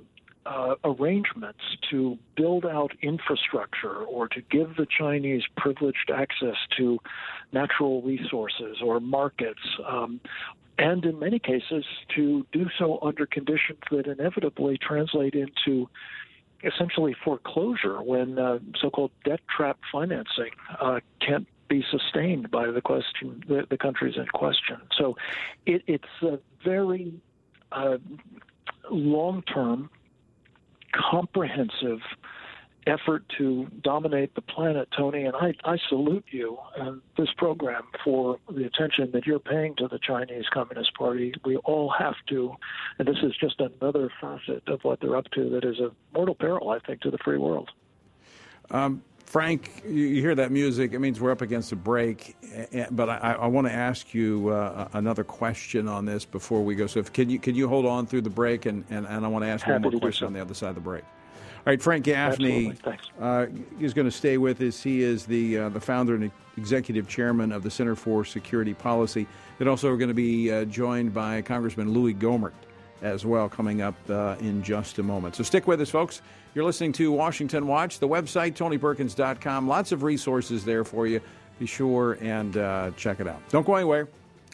[0.46, 1.60] uh, arrangements
[1.92, 6.98] to build out infrastructure or to give the Chinese privileged access to
[7.52, 10.20] natural resources or markets, um,
[10.80, 11.84] and in many cases
[12.16, 15.90] to do so under conditions that inevitably translate into
[16.64, 23.44] essentially foreclosure when uh, so-called debt trap financing uh, can't be sustained by the question
[23.48, 24.78] the, the countries in question.
[24.98, 25.16] So
[25.66, 27.14] it, it's a very
[27.72, 27.98] uh,
[28.90, 29.90] long-term
[30.94, 32.00] comprehensive
[32.88, 35.26] effort to dominate the planet, Tony.
[35.26, 39.88] And I, I salute you and this program for the attention that you're paying to
[39.88, 41.34] the Chinese Communist Party.
[41.46, 42.56] We all have to,
[42.98, 46.36] and this is just another facet of what they're up to that is a mortal
[46.36, 47.70] peril, I think, to the free world.
[48.72, 50.94] Um, Frank, you hear that music.
[50.94, 52.36] It means we're up against a break.
[52.90, 56.88] But I, I want to ask you uh, another question on this before we go.
[56.88, 59.28] So, if, can you can you hold on through the break, and, and, and I
[59.28, 60.28] want to ask Happy one more question so.
[60.28, 61.04] on the other side of the break.
[61.60, 62.74] All right, Frank Gaffney
[63.20, 63.48] uh,
[63.80, 64.82] is going to stay with us.
[64.82, 69.28] He is the uh, the founder and executive chairman of the Center for Security Policy.
[69.58, 72.54] That also we're going to be uh, joined by Congressman Louis Gohmert
[73.02, 75.36] as well coming up uh, in just a moment.
[75.36, 76.22] So stick with us, folks.
[76.56, 79.68] You're listening to Washington Watch, the website, tonyperkins.com.
[79.68, 81.22] Lots of resources there for you.
[81.60, 83.42] Be sure and uh, check it out.
[83.50, 84.08] Don't go anywhere.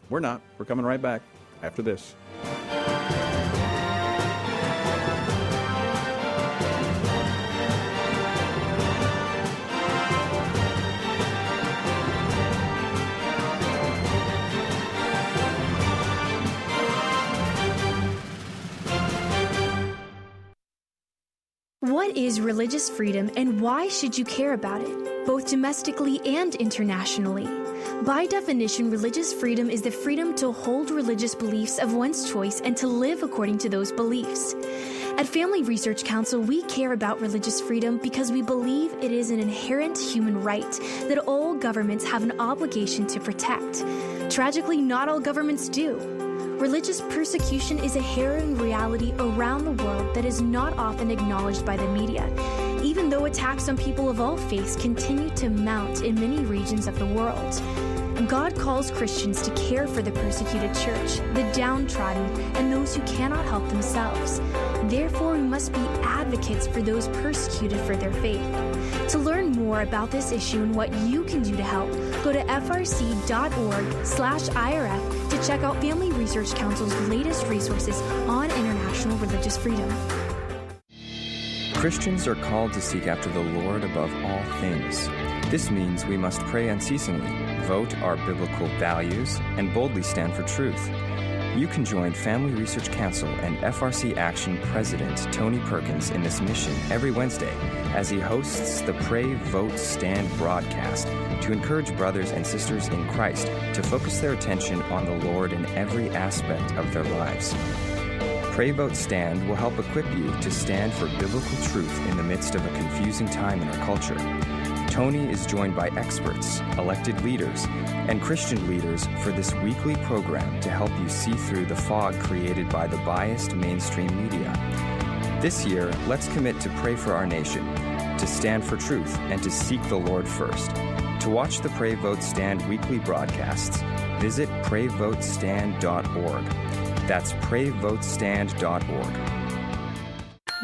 [0.09, 0.41] We're not.
[0.57, 1.21] We're coming right back
[1.63, 2.15] after this.
[21.85, 27.47] What is religious freedom and why should you care about it, both domestically and internationally?
[28.03, 32.75] By definition, religious freedom is the freedom to hold religious beliefs of one's choice and
[32.77, 34.55] to live according to those beliefs.
[35.19, 39.39] At Family Research Council, we care about religious freedom because we believe it is an
[39.39, 40.71] inherent human right
[41.07, 43.85] that all governments have an obligation to protect.
[44.31, 46.24] Tragically, not all governments do.
[46.59, 51.75] Religious persecution is a harrowing reality around the world that is not often acknowledged by
[51.75, 52.25] the media,
[52.81, 56.97] even though attacks on people of all faiths continue to mount in many regions of
[56.97, 57.61] the world.
[58.29, 62.25] God calls Christians to care for the persecuted church, the downtrodden,
[62.55, 64.39] and those who cannot help themselves.
[64.85, 68.74] Therefore, we must be advocates for those persecuted for their faith.
[69.09, 71.91] To learn more about this issue and what you can do to help,
[72.23, 79.17] go to frc.org slash IRF to check out Family Research Council's latest resources on international
[79.17, 79.89] religious freedom.
[81.75, 85.07] Christians are called to seek after the Lord above all things.
[85.51, 87.29] This means we must pray unceasingly,
[87.67, 90.89] vote our biblical values, and boldly stand for truth.
[91.55, 96.73] You can join Family Research Council and FRC Action President Tony Perkins in this mission
[96.91, 97.53] every Wednesday
[97.93, 103.47] as he hosts the Pray, Vote, Stand broadcast to encourage brothers and sisters in Christ
[103.73, 107.55] to focus their attention on the Lord in every aspect of their lives.
[108.51, 112.55] Pray Vote Stand will help equip you to stand for biblical truth in the midst
[112.55, 114.17] of a confusing time in our culture.
[114.95, 117.65] Tony is joined by experts, elected leaders,
[118.07, 122.69] and Christian leaders for this weekly program to help you see through the fog created
[122.69, 124.53] by the biased mainstream media.
[125.41, 127.65] This year, let's commit to pray for our nation,
[128.17, 130.73] to stand for truth, and to seek the Lord first.
[130.73, 133.81] To watch the Pray Vote Stand weekly broadcasts,
[134.21, 136.45] visit prayvotestand.org.
[137.05, 139.44] That's prayvotestand.org.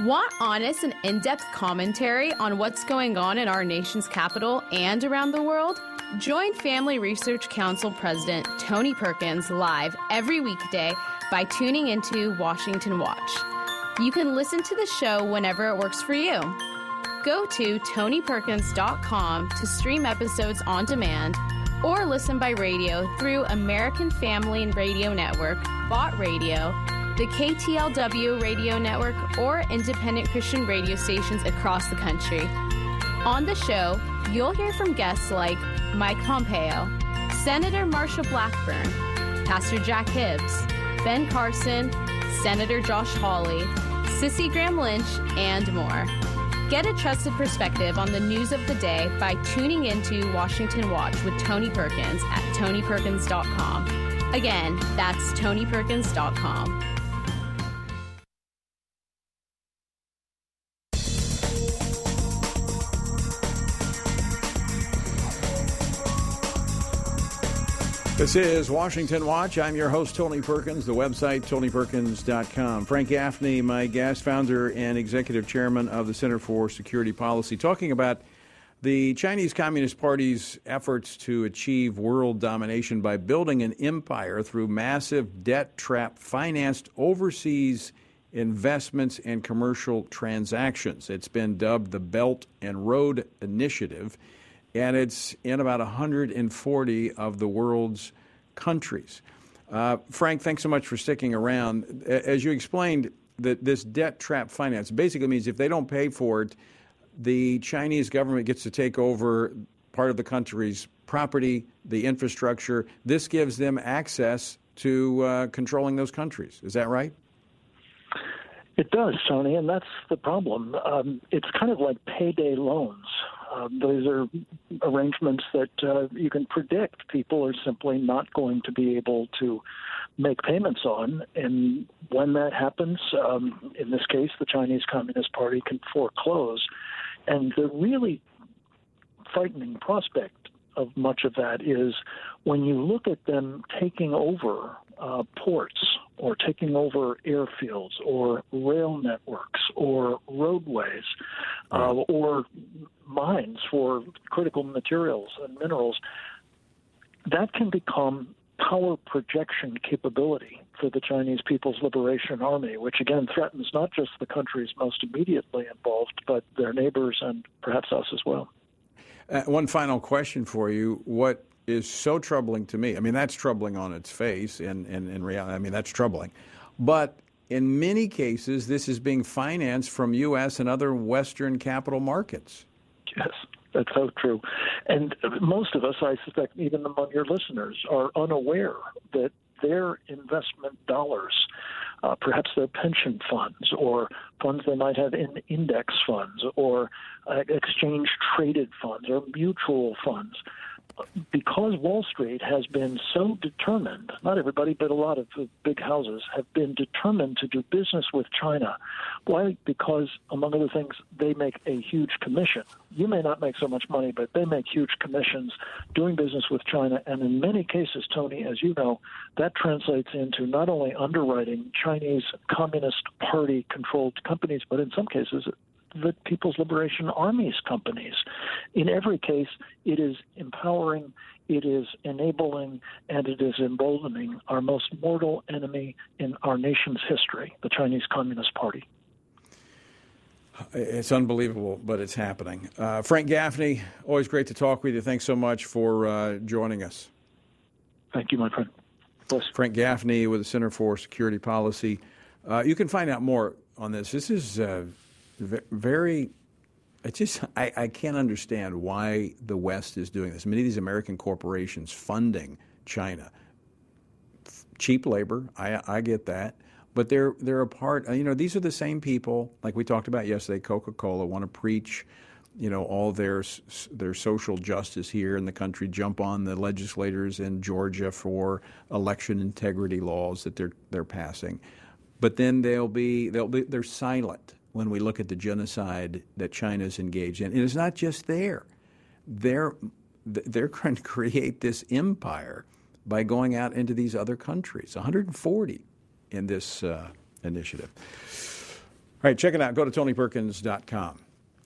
[0.02, 5.04] Want honest and in depth commentary on what's going on in our nation's capital and
[5.04, 5.80] around the world?
[6.18, 10.92] Join Family Research Council President Tony Perkins live every weekday
[11.30, 13.32] by tuning into Washington Watch.
[14.00, 16.40] You can listen to the show whenever it works for you.
[17.24, 21.38] Go to tonyperkins.com to stream episodes on demand
[21.84, 26.74] or listen by radio through American Family and Radio Network, Bott Radio,
[27.18, 32.48] the KTLW radio network, or independent Christian radio stations across the country.
[33.26, 34.00] On the show,
[34.32, 35.58] you'll hear from guests like
[35.94, 36.90] Mike Pompeo,
[37.44, 40.66] Senator Marsha Blackburn, Pastor Jack Hibbs,
[41.04, 41.92] Ben Carson,
[42.42, 43.64] Senator Josh Hawley,
[44.20, 45.06] Cissie Graham Lynch,
[45.38, 46.06] and more.
[46.70, 51.22] Get a trusted perspective on the news of the day by tuning into Washington Watch
[51.24, 54.34] with Tony Perkins at tonyperkins.com.
[54.34, 56.91] Again, that's tonyperkins.com.
[68.22, 69.58] This is Washington Watch.
[69.58, 70.86] I'm your host, Tony Perkins.
[70.86, 72.86] The website, tonyperkins.com.
[72.86, 77.92] Frank Gaffney, my guest, founder and executive chairman of the Center for Security Policy, talking
[77.92, 78.22] about
[78.84, 85.44] the Chinese Communist Party's efforts to achieve world domination by building an empire through massive
[85.44, 87.92] debt trap financed overseas
[88.34, 91.10] investments and commercial transactions.
[91.10, 94.16] It's been dubbed the Belt and Road Initiative
[94.74, 98.12] and it's in about 140 of the world's
[98.56, 99.22] countries.
[99.72, 102.04] Uh, Frank, thanks so much for sticking around.
[102.06, 106.44] As you explained, that this debt trap finance basically means if they don't pay for
[106.44, 106.56] it,
[107.18, 109.56] the Chinese government gets to take over
[109.92, 112.86] part of the country's property, the infrastructure.
[113.06, 116.62] This gives them access to uh, controlling those countries.
[116.64, 117.14] Is that right?
[118.78, 120.76] It does, Tony, and that's the problem.
[120.76, 123.06] Um, it's kind of like payday loans.
[123.54, 124.28] Um, those are
[124.82, 129.62] arrangements that uh, you can predict people are simply not going to be able to
[130.18, 131.24] make payments on.
[131.36, 136.66] And when that happens, um, in this case, the Chinese Communist Party can foreclose.
[137.28, 138.22] And the really
[139.34, 141.94] frightening prospect of much of that is
[142.44, 145.82] when you look at them taking over uh, ports
[146.22, 151.04] or taking over airfields or rail networks or roadways
[151.72, 152.46] uh, or
[153.08, 156.00] mines for critical materials and minerals,
[157.26, 163.72] that can become power projection capability for the Chinese People's Liberation Army, which again threatens
[163.74, 168.48] not just the countries most immediately involved, but their neighbors and perhaps us as well.
[169.28, 171.02] Uh, one final question for you.
[171.06, 172.98] What is so troubling to me?
[172.98, 175.92] I mean, that's troubling on its face, and in, in, in reality, I mean, that's
[175.92, 176.32] troubling.
[176.80, 180.60] But in many cases, this is being financed from U.S.
[180.60, 182.66] and other Western capital markets.
[183.16, 183.30] Yes,
[183.74, 184.42] that's so true.
[184.88, 188.76] And most of us, I suspect, even among your listeners, are unaware
[189.14, 189.32] that
[189.62, 191.34] their investment dollars,
[192.04, 194.08] uh, perhaps their pension funds or
[194.42, 196.90] funds they might have in index funds or
[197.28, 200.36] uh, exchange traded funds or mutual funds,
[201.32, 205.28] because Wall Street has been so determined, not everybody, but a lot of
[205.64, 208.78] big houses have been determined to do business with China.
[209.26, 209.58] Why?
[209.66, 212.64] Because, among other things, they make a huge commission.
[212.92, 215.54] You may not make so much money, but they make huge commissions
[215.96, 217.02] doing business with China.
[217.06, 219.00] And in many cases, Tony, as you know,
[219.38, 225.46] that translates into not only underwriting Chinese Communist Party controlled companies, but in some cases,
[225.94, 228.14] the People's Liberation Army's companies.
[228.74, 229.48] In every case,
[229.86, 231.14] it is empowering,
[231.48, 237.56] it is enabling, and it is emboldening our most mortal enemy in our nation's history,
[237.64, 238.88] the Chinese Communist Party.
[240.74, 242.70] It's unbelievable, but it's happening.
[242.78, 245.02] Uh, Frank Gaffney, always great to talk with you.
[245.02, 247.10] Thanks so much for uh, joining us.
[248.14, 248.70] Thank you, my friend.
[249.28, 249.44] Bless.
[249.54, 252.00] Frank Gaffney with the Center for Security Policy.
[252.48, 254.12] Uh, you can find out more on this.
[254.12, 254.86] This is uh,
[255.42, 256.30] very
[257.04, 260.46] I just I, I can't understand why the West is doing this.
[260.46, 263.32] Many of these American corporations funding China,
[264.78, 265.48] cheap labor.
[265.58, 266.56] I I get that,
[266.94, 268.08] but they're they're a part.
[268.10, 270.60] You know, these are the same people like we talked about yesterday.
[270.60, 272.06] Coca Cola want to preach,
[272.56, 273.44] you know, all their
[273.92, 275.88] their social justice here in the country.
[275.88, 278.62] Jump on the legislators in Georgia for
[278.92, 281.60] election integrity laws that they're they're passing,
[282.20, 286.52] but then they'll be they'll be they're silent when we look at the genocide that
[286.52, 287.52] China is engaged in.
[287.52, 288.66] And it's not just there.
[289.28, 289.76] They're,
[290.26, 292.66] they're going to create this empire
[293.06, 295.82] by going out into these other countries, 140
[296.32, 297.08] in this uh,
[297.44, 297.90] initiative.
[299.24, 299.74] All right, check it out.
[299.74, 301.20] Go to tonyperkins.com.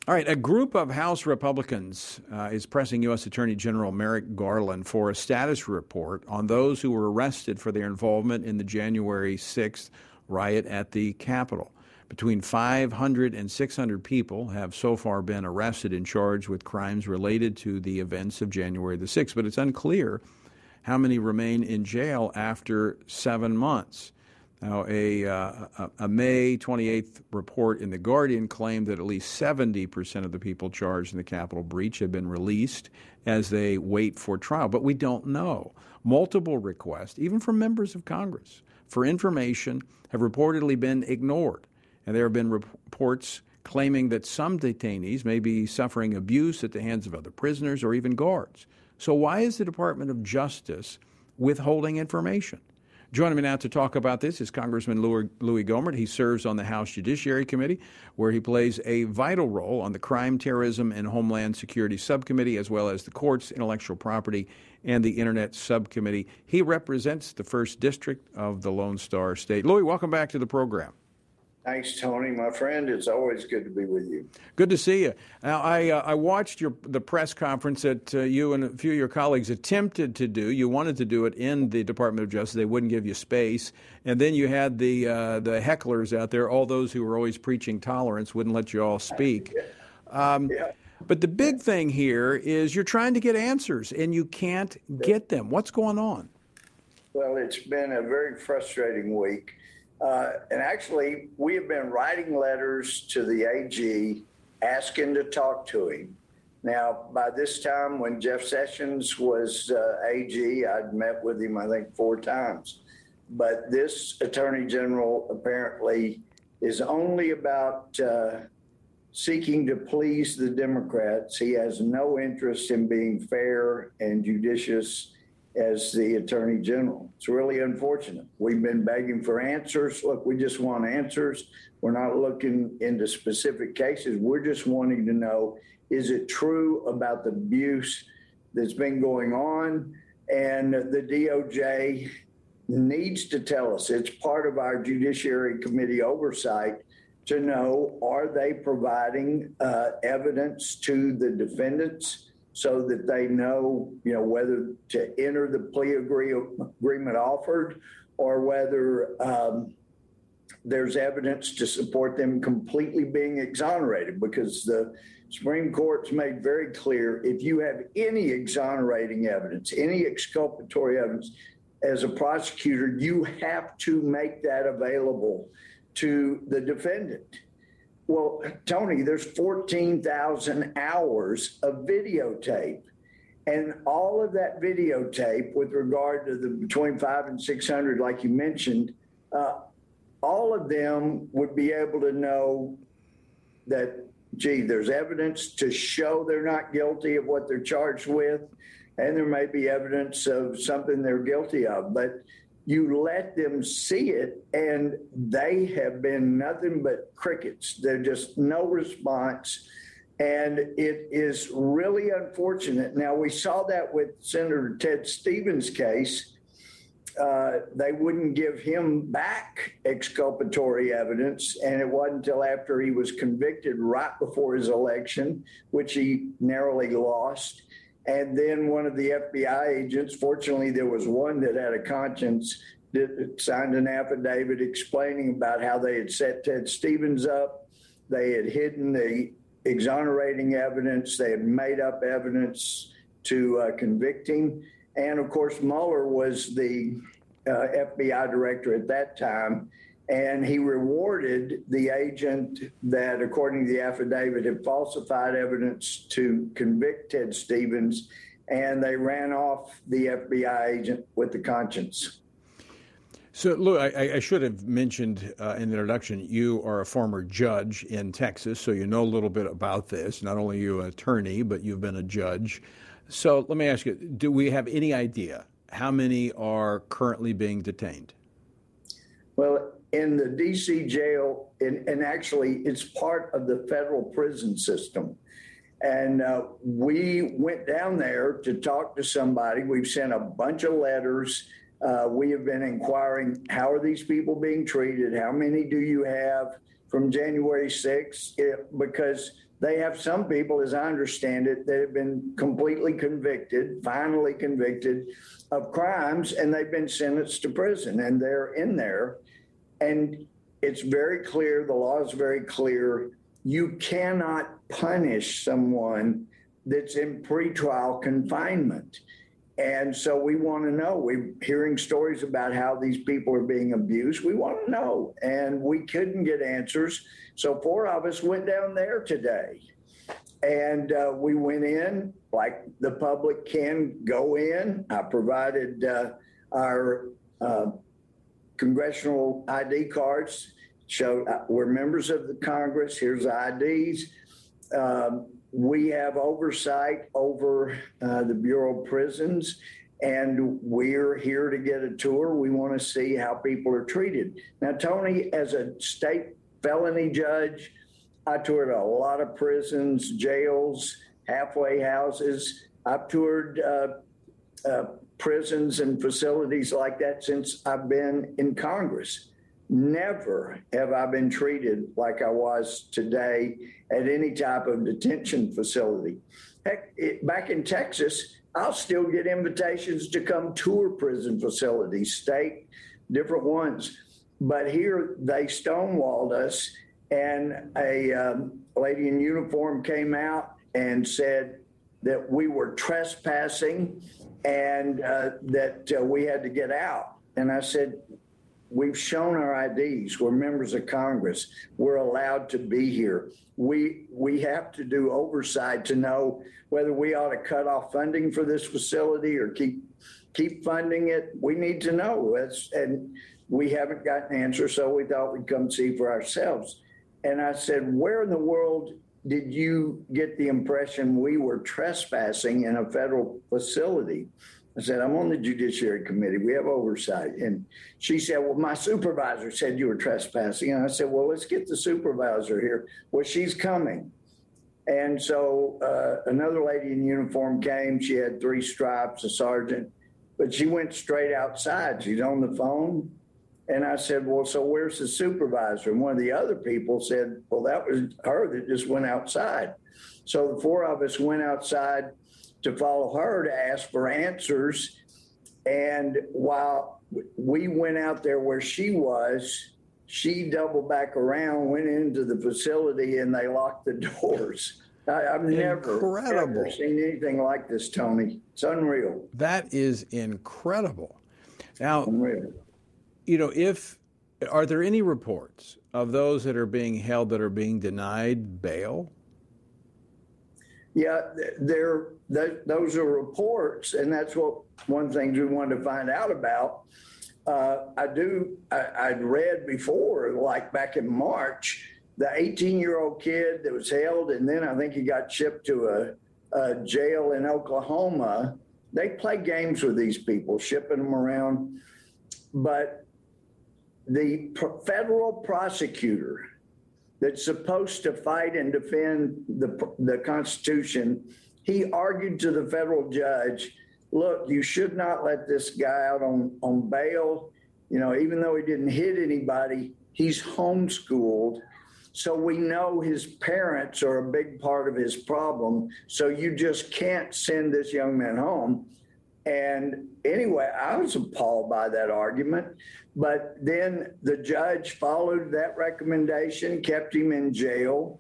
[0.07, 3.25] All right, a group of House Republicans uh, is pressing U.S.
[3.25, 7.87] Attorney General Merrick Garland for a status report on those who were arrested for their
[7.87, 9.89] involvement in the January 6th
[10.27, 11.71] riot at the Capitol.
[12.09, 17.57] Between 500 and 600 people have so far been arrested and charged with crimes related
[17.57, 20.21] to the events of January the 6th, but it's unclear
[20.83, 24.11] how many remain in jail after seven months.
[24.61, 25.67] Now, a, uh,
[25.99, 30.69] a, May 28th report in The Guardian claimed that at least 70% of the people
[30.69, 32.89] charged in the Capitol breach have been released
[33.25, 35.73] as they wait for trial, but we don't know.
[36.03, 41.65] Multiple requests, even from members of Congress, for information have reportedly been ignored.
[42.05, 46.81] And there have been reports claiming that some detainees may be suffering abuse at the
[46.81, 48.67] hands of other prisoners or even guards.
[48.97, 50.99] So, why is the Department of Justice
[51.37, 52.61] withholding information?
[53.11, 55.95] Joining me now to talk about this is Congressman Louis Gohmert.
[55.95, 57.79] He serves on the House Judiciary Committee,
[58.17, 62.69] where he plays a vital role on the Crime, Terrorism, and Homeland Security Subcommittee, as
[62.69, 64.47] well as the Courts, Intellectual Property,
[64.83, 66.27] and the Internet Subcommittee.
[66.45, 69.65] He represents the 1st District of the Lone Star State.
[69.65, 70.91] Louis, welcome back to the program.
[71.65, 72.89] Thanks, Tony, my friend.
[72.89, 74.29] It's always good to be with you.
[74.55, 75.13] Good to see you.
[75.41, 78.91] Now, I uh, I watched your the press conference that uh, you and a few
[78.91, 80.51] of your colleagues attempted to do.
[80.51, 82.53] You wanted to do it in the Department of Justice.
[82.53, 83.73] They wouldn't give you space,
[84.05, 87.39] and then you had the uh, the hecklers out there, all those who were always
[87.39, 89.51] preaching tolerance, wouldn't let you all speak.
[90.11, 90.71] Um, yeah.
[91.07, 95.29] But the big thing here is you're trying to get answers, and you can't get
[95.29, 95.49] them.
[95.49, 96.29] What's going on?
[97.13, 99.55] Well, it's been a very frustrating week.
[100.01, 104.23] Uh, and actually, we have been writing letters to the AG
[104.61, 106.15] asking to talk to him.
[106.63, 111.67] Now, by this time, when Jeff Sessions was uh, AG, I'd met with him, I
[111.67, 112.79] think, four times.
[113.29, 116.21] But this attorney general apparently
[116.61, 118.39] is only about uh,
[119.11, 121.37] seeking to please the Democrats.
[121.37, 125.13] He has no interest in being fair and judicious
[125.57, 127.09] as the Attorney General.
[127.17, 128.25] It's really unfortunate.
[128.39, 130.03] We've been begging for answers.
[130.03, 131.45] Look, we just want answers.
[131.81, 134.17] We're not looking into specific cases.
[134.17, 135.57] We're just wanting to know
[135.89, 138.05] is it true about the abuse
[138.53, 139.93] that's been going on?
[140.33, 142.09] And the DOJ
[142.67, 143.89] needs to tell us.
[143.89, 146.77] It's part of our Judiciary Committee oversight
[147.27, 152.24] to know are they providing uh, evidence to the defendants?
[152.55, 157.81] So that they know, you know, whether to enter the plea agree, agreement offered
[158.15, 159.73] or whether um,
[160.63, 164.93] there's evidence to support them completely being exonerated because the
[165.29, 171.31] Supreme Court's made very clear if you have any exonerating evidence, any exculpatory evidence,
[171.83, 175.49] as a prosecutor, you have to make that available
[175.95, 177.41] to the defendant.
[178.07, 182.81] Well, Tony, there's 14,000 hours of videotape.
[183.47, 188.29] And all of that videotape, with regard to the between five and 600, like you
[188.29, 188.93] mentioned,
[189.31, 189.59] uh,
[190.21, 192.77] all of them would be able to know
[193.67, 198.41] that, gee, there's evidence to show they're not guilty of what they're charged with.
[198.97, 201.93] and there may be evidence of something they're guilty of.
[201.93, 202.23] But
[202.65, 207.75] you let them see it, and they have been nothing but crickets.
[207.75, 209.69] There's just no response.
[210.19, 212.95] And it is really unfortunate.
[212.95, 216.31] Now, we saw that with Senator Ted Stevens' case.
[217.19, 221.57] Uh, they wouldn't give him back exculpatory evidence.
[221.63, 226.89] And it wasn't until after he was convicted right before his election, which he narrowly
[226.89, 227.63] lost.
[228.07, 232.61] And then one of the FBI agents, fortunately, there was one that had a conscience,
[232.93, 237.67] that signed an affidavit explaining about how they had set Ted Stevens up.
[238.09, 239.31] They had hidden the
[239.65, 242.93] exonerating evidence, they had made up evidence
[243.23, 244.63] to uh, convict him.
[244.95, 247.01] And of course, Mueller was the
[247.47, 249.69] uh, FBI director at that time.
[250.07, 257.11] And he rewarded the agent that, according to the affidavit, had falsified evidence to convict
[257.11, 258.09] Ted Stevens.
[258.47, 262.19] And they ran off the FBI agent with the conscience.
[263.31, 267.21] So, Lou, I, I should have mentioned uh, in the introduction, you are a former
[267.21, 270.23] judge in Texas, so you know a little bit about this.
[270.23, 272.61] Not only are you an attorney, but you've been a judge.
[273.09, 277.61] So, let me ask you do we have any idea how many are currently being
[277.61, 278.13] detained?
[279.35, 285.15] Well, in the DC jail, and, and actually, it's part of the federal prison system.
[285.81, 289.63] And uh, we went down there to talk to somebody.
[289.63, 291.47] We've sent a bunch of letters.
[291.81, 295.17] Uh, we have been inquiring how are these people being treated?
[295.17, 298.33] How many do you have from January 6th?
[298.37, 299.31] If, because
[299.61, 305.07] they have some people, as I understand it, that have been completely convicted, finally convicted
[305.51, 309.17] of crimes, and they've been sentenced to prison and they're in there.
[309.85, 310.25] And
[310.61, 313.11] it's very clear, the law is very clear.
[313.43, 316.27] You cannot punish someone
[316.65, 318.99] that's in pretrial confinement.
[319.57, 320.97] And so we want to know.
[320.97, 324.25] We're hearing stories about how these people are being abused.
[324.25, 325.13] We want to know.
[325.21, 327.05] And we couldn't get answers.
[327.35, 329.61] So four of us went down there today.
[330.43, 334.85] And uh, we went in like the public can go in.
[334.89, 336.09] I provided uh,
[336.51, 337.05] our
[337.39, 337.67] uh,
[338.57, 340.53] congressional ID cards.
[340.87, 342.97] Show uh, we're members of the Congress.
[342.97, 344.05] Here's IDs.
[344.75, 349.59] Um, we have oversight over uh, the Bureau of Prisons,
[350.01, 352.35] and we're here to get a tour.
[352.35, 354.39] We want to see how people are treated.
[354.61, 357.71] Now, Tony, as a state felony judge,
[358.27, 360.97] I toured a lot of prisons, jails,
[361.27, 362.65] halfway houses.
[362.85, 364.85] I've toured uh, uh,
[365.17, 369.29] prisons and facilities like that since I've been in Congress.
[369.69, 373.57] Never have I been treated like I was today
[373.91, 376.17] at any type of detention facility.
[376.65, 382.67] Heck, it, back in Texas, I'll still get invitations to come tour prison facilities, state,
[383.11, 383.97] different ones.
[384.39, 386.69] But here they stonewalled us,
[387.11, 391.59] and a um, lady in uniform came out and said
[392.05, 394.01] that we were trespassing
[394.45, 397.17] and uh, that uh, we had to get out.
[397.35, 397.99] And I said,
[398.71, 400.19] We've shown our IDs.
[400.19, 401.47] We're members of Congress.
[401.77, 403.29] We're allowed to be here.
[403.57, 408.31] We we have to do oversight to know whether we ought to cut off funding
[408.31, 409.83] for this facility or keep
[410.33, 411.29] keep funding it.
[411.39, 412.35] We need to know.
[412.73, 413.15] And
[413.49, 416.81] we haven't gotten an answer, so we thought we'd come see for ourselves.
[417.23, 418.93] And I said, where in the world
[419.27, 424.27] did you get the impression we were trespassing in a federal facility?
[424.77, 426.37] I said, I'm on the Judiciary Committee.
[426.37, 427.35] We have oversight.
[427.35, 427.65] And
[427.97, 430.73] she said, Well, my supervisor said you were trespassing.
[430.73, 432.87] And I said, Well, let's get the supervisor here.
[433.11, 434.11] Well, she's coming.
[434.87, 437.99] And so uh, another lady in uniform came.
[437.99, 439.91] She had three stripes, a sergeant,
[440.37, 442.03] but she went straight outside.
[442.03, 443.09] She's on the phone.
[443.67, 445.91] And I said, Well, so where's the supervisor?
[445.91, 449.73] And one of the other people said, Well, that was her that just went outside.
[450.25, 452.11] So the four of us went outside
[452.63, 454.97] to follow her to ask for answers.
[455.65, 457.01] And while
[457.37, 459.71] we went out there where she was,
[460.07, 464.81] she doubled back around, went into the facility, and they locked the doors.
[465.07, 468.39] I, have never, never seen anything like this, Tony.
[468.53, 469.23] It's unreal.
[469.35, 471.19] That is incredible.
[471.79, 472.51] Now, unreal.
[473.25, 473.97] You know, if
[474.51, 479.11] are there any reports of those that are being held that are being denied bail?
[480.93, 481.21] Yeah,
[481.59, 482.07] there.
[482.29, 486.83] Those are reports, and that's what one thing we wanted to find out about.
[487.45, 488.57] Uh, I do.
[488.71, 494.47] I, would read before, like back in March, the 18-year-old kid that was held, and
[494.47, 496.15] then I think he got shipped to
[496.53, 498.57] a, a jail in Oklahoma.
[498.93, 501.81] they play games with these people, shipping them around.
[502.53, 503.04] But
[504.07, 504.51] the
[504.85, 506.49] federal prosecutor
[507.19, 511.23] that's supposed to fight and defend the, the Constitution,
[511.63, 513.71] he argued to the federal judge,
[514.11, 517.49] look, you should not let this guy out on, on bail.
[517.89, 521.59] You know, even though he didn't hit anybody, he's homeschooled.
[522.13, 525.89] So we know his parents are a big part of his problem.
[526.07, 528.85] So you just can't send this young man home.
[529.45, 532.67] And anyway, I was appalled by that argument.
[533.15, 538.19] But then the judge followed that recommendation, kept him in jail,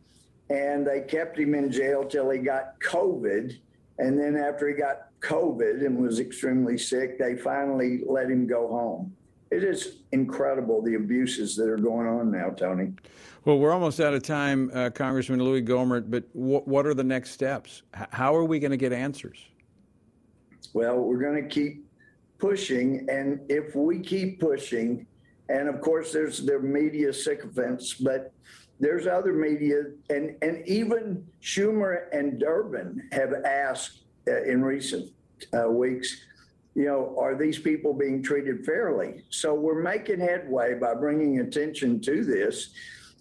[0.49, 3.57] and they kept him in jail till he got COVID.
[3.97, 8.67] And then after he got COVID and was extremely sick, they finally let him go
[8.67, 9.15] home.
[9.51, 12.93] It is incredible the abuses that are going on now, Tony.
[13.45, 17.03] Well, we're almost out of time, uh, Congressman Louis Gohmert, but w- what are the
[17.03, 17.83] next steps?
[17.95, 19.37] H- how are we going to get answers?
[20.73, 21.85] Well, we're going to keep
[22.37, 23.07] pushing.
[23.09, 25.07] And if we keep pushing,
[25.49, 28.33] and of course, there's the media sycophants, but
[28.79, 35.11] there's other media, and, and even Schumer and Durbin have asked uh, in recent
[35.53, 36.25] uh, weeks,
[36.73, 39.23] you know, are these people being treated fairly?
[39.29, 42.71] So we're making headway by bringing attention to this,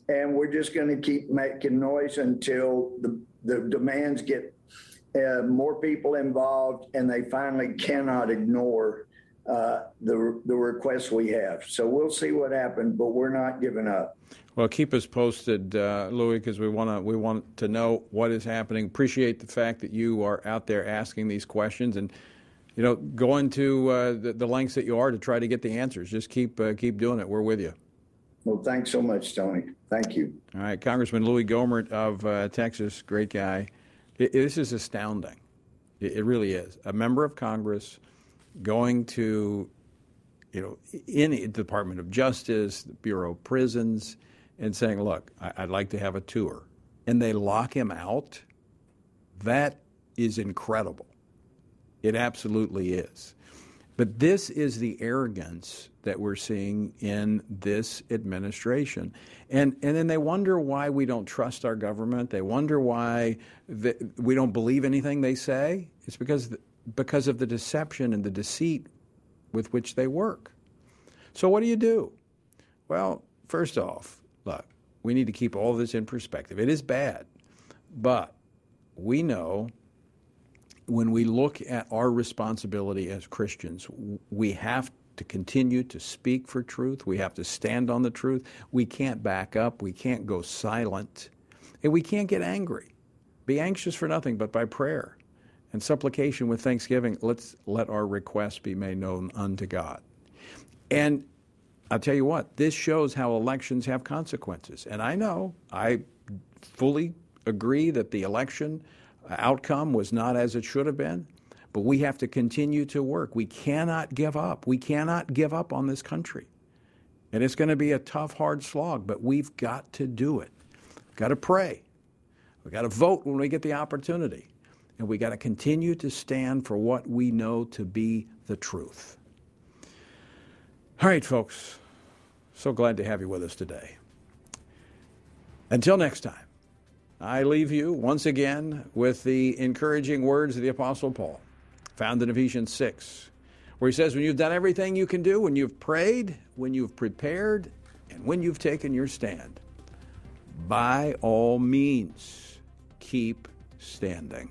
[0.08, 4.53] and we're just going to keep making noise until the, the demands get
[5.14, 9.06] uh, more people involved, and they finally cannot ignore
[9.46, 11.64] uh, the the requests we have.
[11.66, 14.16] So we'll see what happens, but we're not giving up.
[14.56, 18.30] Well, keep us posted, uh, Louis, because we want to we want to know what
[18.30, 18.86] is happening.
[18.86, 22.12] Appreciate the fact that you are out there asking these questions and
[22.76, 25.60] you know going to uh, the, the, lengths that you are to try to get
[25.60, 26.10] the answers.
[26.10, 27.28] Just keep uh, keep doing it.
[27.28, 27.74] We're with you.
[28.44, 29.64] Well, thanks so much, Tony.
[29.90, 30.34] Thank you.
[30.54, 33.68] All right, Congressman Louis Gohmert of uh, Texas, great guy.
[34.18, 35.40] It, this is astounding.
[36.00, 36.78] It, it really is.
[36.84, 37.98] A member of Congress
[38.62, 39.68] going to,
[40.52, 44.16] you know, any Department of Justice, the Bureau of Prisons,
[44.58, 46.62] and saying, "Look, I'd like to have a tour,"
[47.06, 48.40] and they lock him out.
[49.42, 49.80] That
[50.16, 51.06] is incredible.
[52.02, 53.34] It absolutely is.
[53.96, 59.12] But this is the arrogance that we're seeing in this administration.
[59.50, 62.30] And, and then they wonder why we don't trust our government.
[62.30, 63.38] They wonder why
[63.68, 65.88] the, we don't believe anything they say.
[66.06, 66.54] It's because,
[66.94, 68.86] because of the deception and the deceit
[69.52, 70.52] with which they work.
[71.32, 72.12] So, what do you do?
[72.88, 74.64] Well, first off, look,
[75.02, 76.58] we need to keep all this in perspective.
[76.60, 77.26] It is bad,
[77.96, 78.34] but
[78.96, 79.68] we know
[80.86, 83.88] when we look at our responsibility as Christians,
[84.30, 87.06] we have to continue to speak for truth.
[87.06, 88.46] We have to stand on the truth.
[88.72, 89.82] We can't back up.
[89.82, 91.30] We can't go silent.
[91.82, 92.94] And we can't get angry.
[93.46, 95.16] Be anxious for nothing, but by prayer
[95.72, 100.00] and supplication with thanksgiving, let's let our requests be made known unto God.
[100.90, 101.24] And
[101.90, 104.86] I'll tell you what, this shows how elections have consequences.
[104.86, 106.00] And I know, I
[106.62, 107.12] fully
[107.46, 108.82] agree that the election
[109.28, 111.26] outcome was not as it should have been,
[111.74, 113.34] but we have to continue to work.
[113.34, 114.64] We cannot give up.
[114.64, 116.46] We cannot give up on this country.
[117.32, 120.52] And it's going to be a tough, hard slog, but we've got to do it.
[120.96, 121.82] We've got to pray.
[122.62, 124.46] We've got to vote when we get the opportunity.
[125.00, 129.16] And we've got to continue to stand for what we know to be the truth.
[131.02, 131.80] All right, folks.
[132.54, 133.96] So glad to have you with us today.
[135.70, 136.46] Until next time.
[137.20, 141.40] I leave you once again with the encouraging words of the Apostle Paul,
[141.96, 143.30] found in Ephesians 6,
[143.78, 146.96] where he says, When you've done everything you can do, when you've prayed, when you've
[146.96, 147.70] prepared,
[148.10, 149.60] and when you've taken your stand,
[150.68, 152.58] by all means,
[153.00, 154.50] keep standing.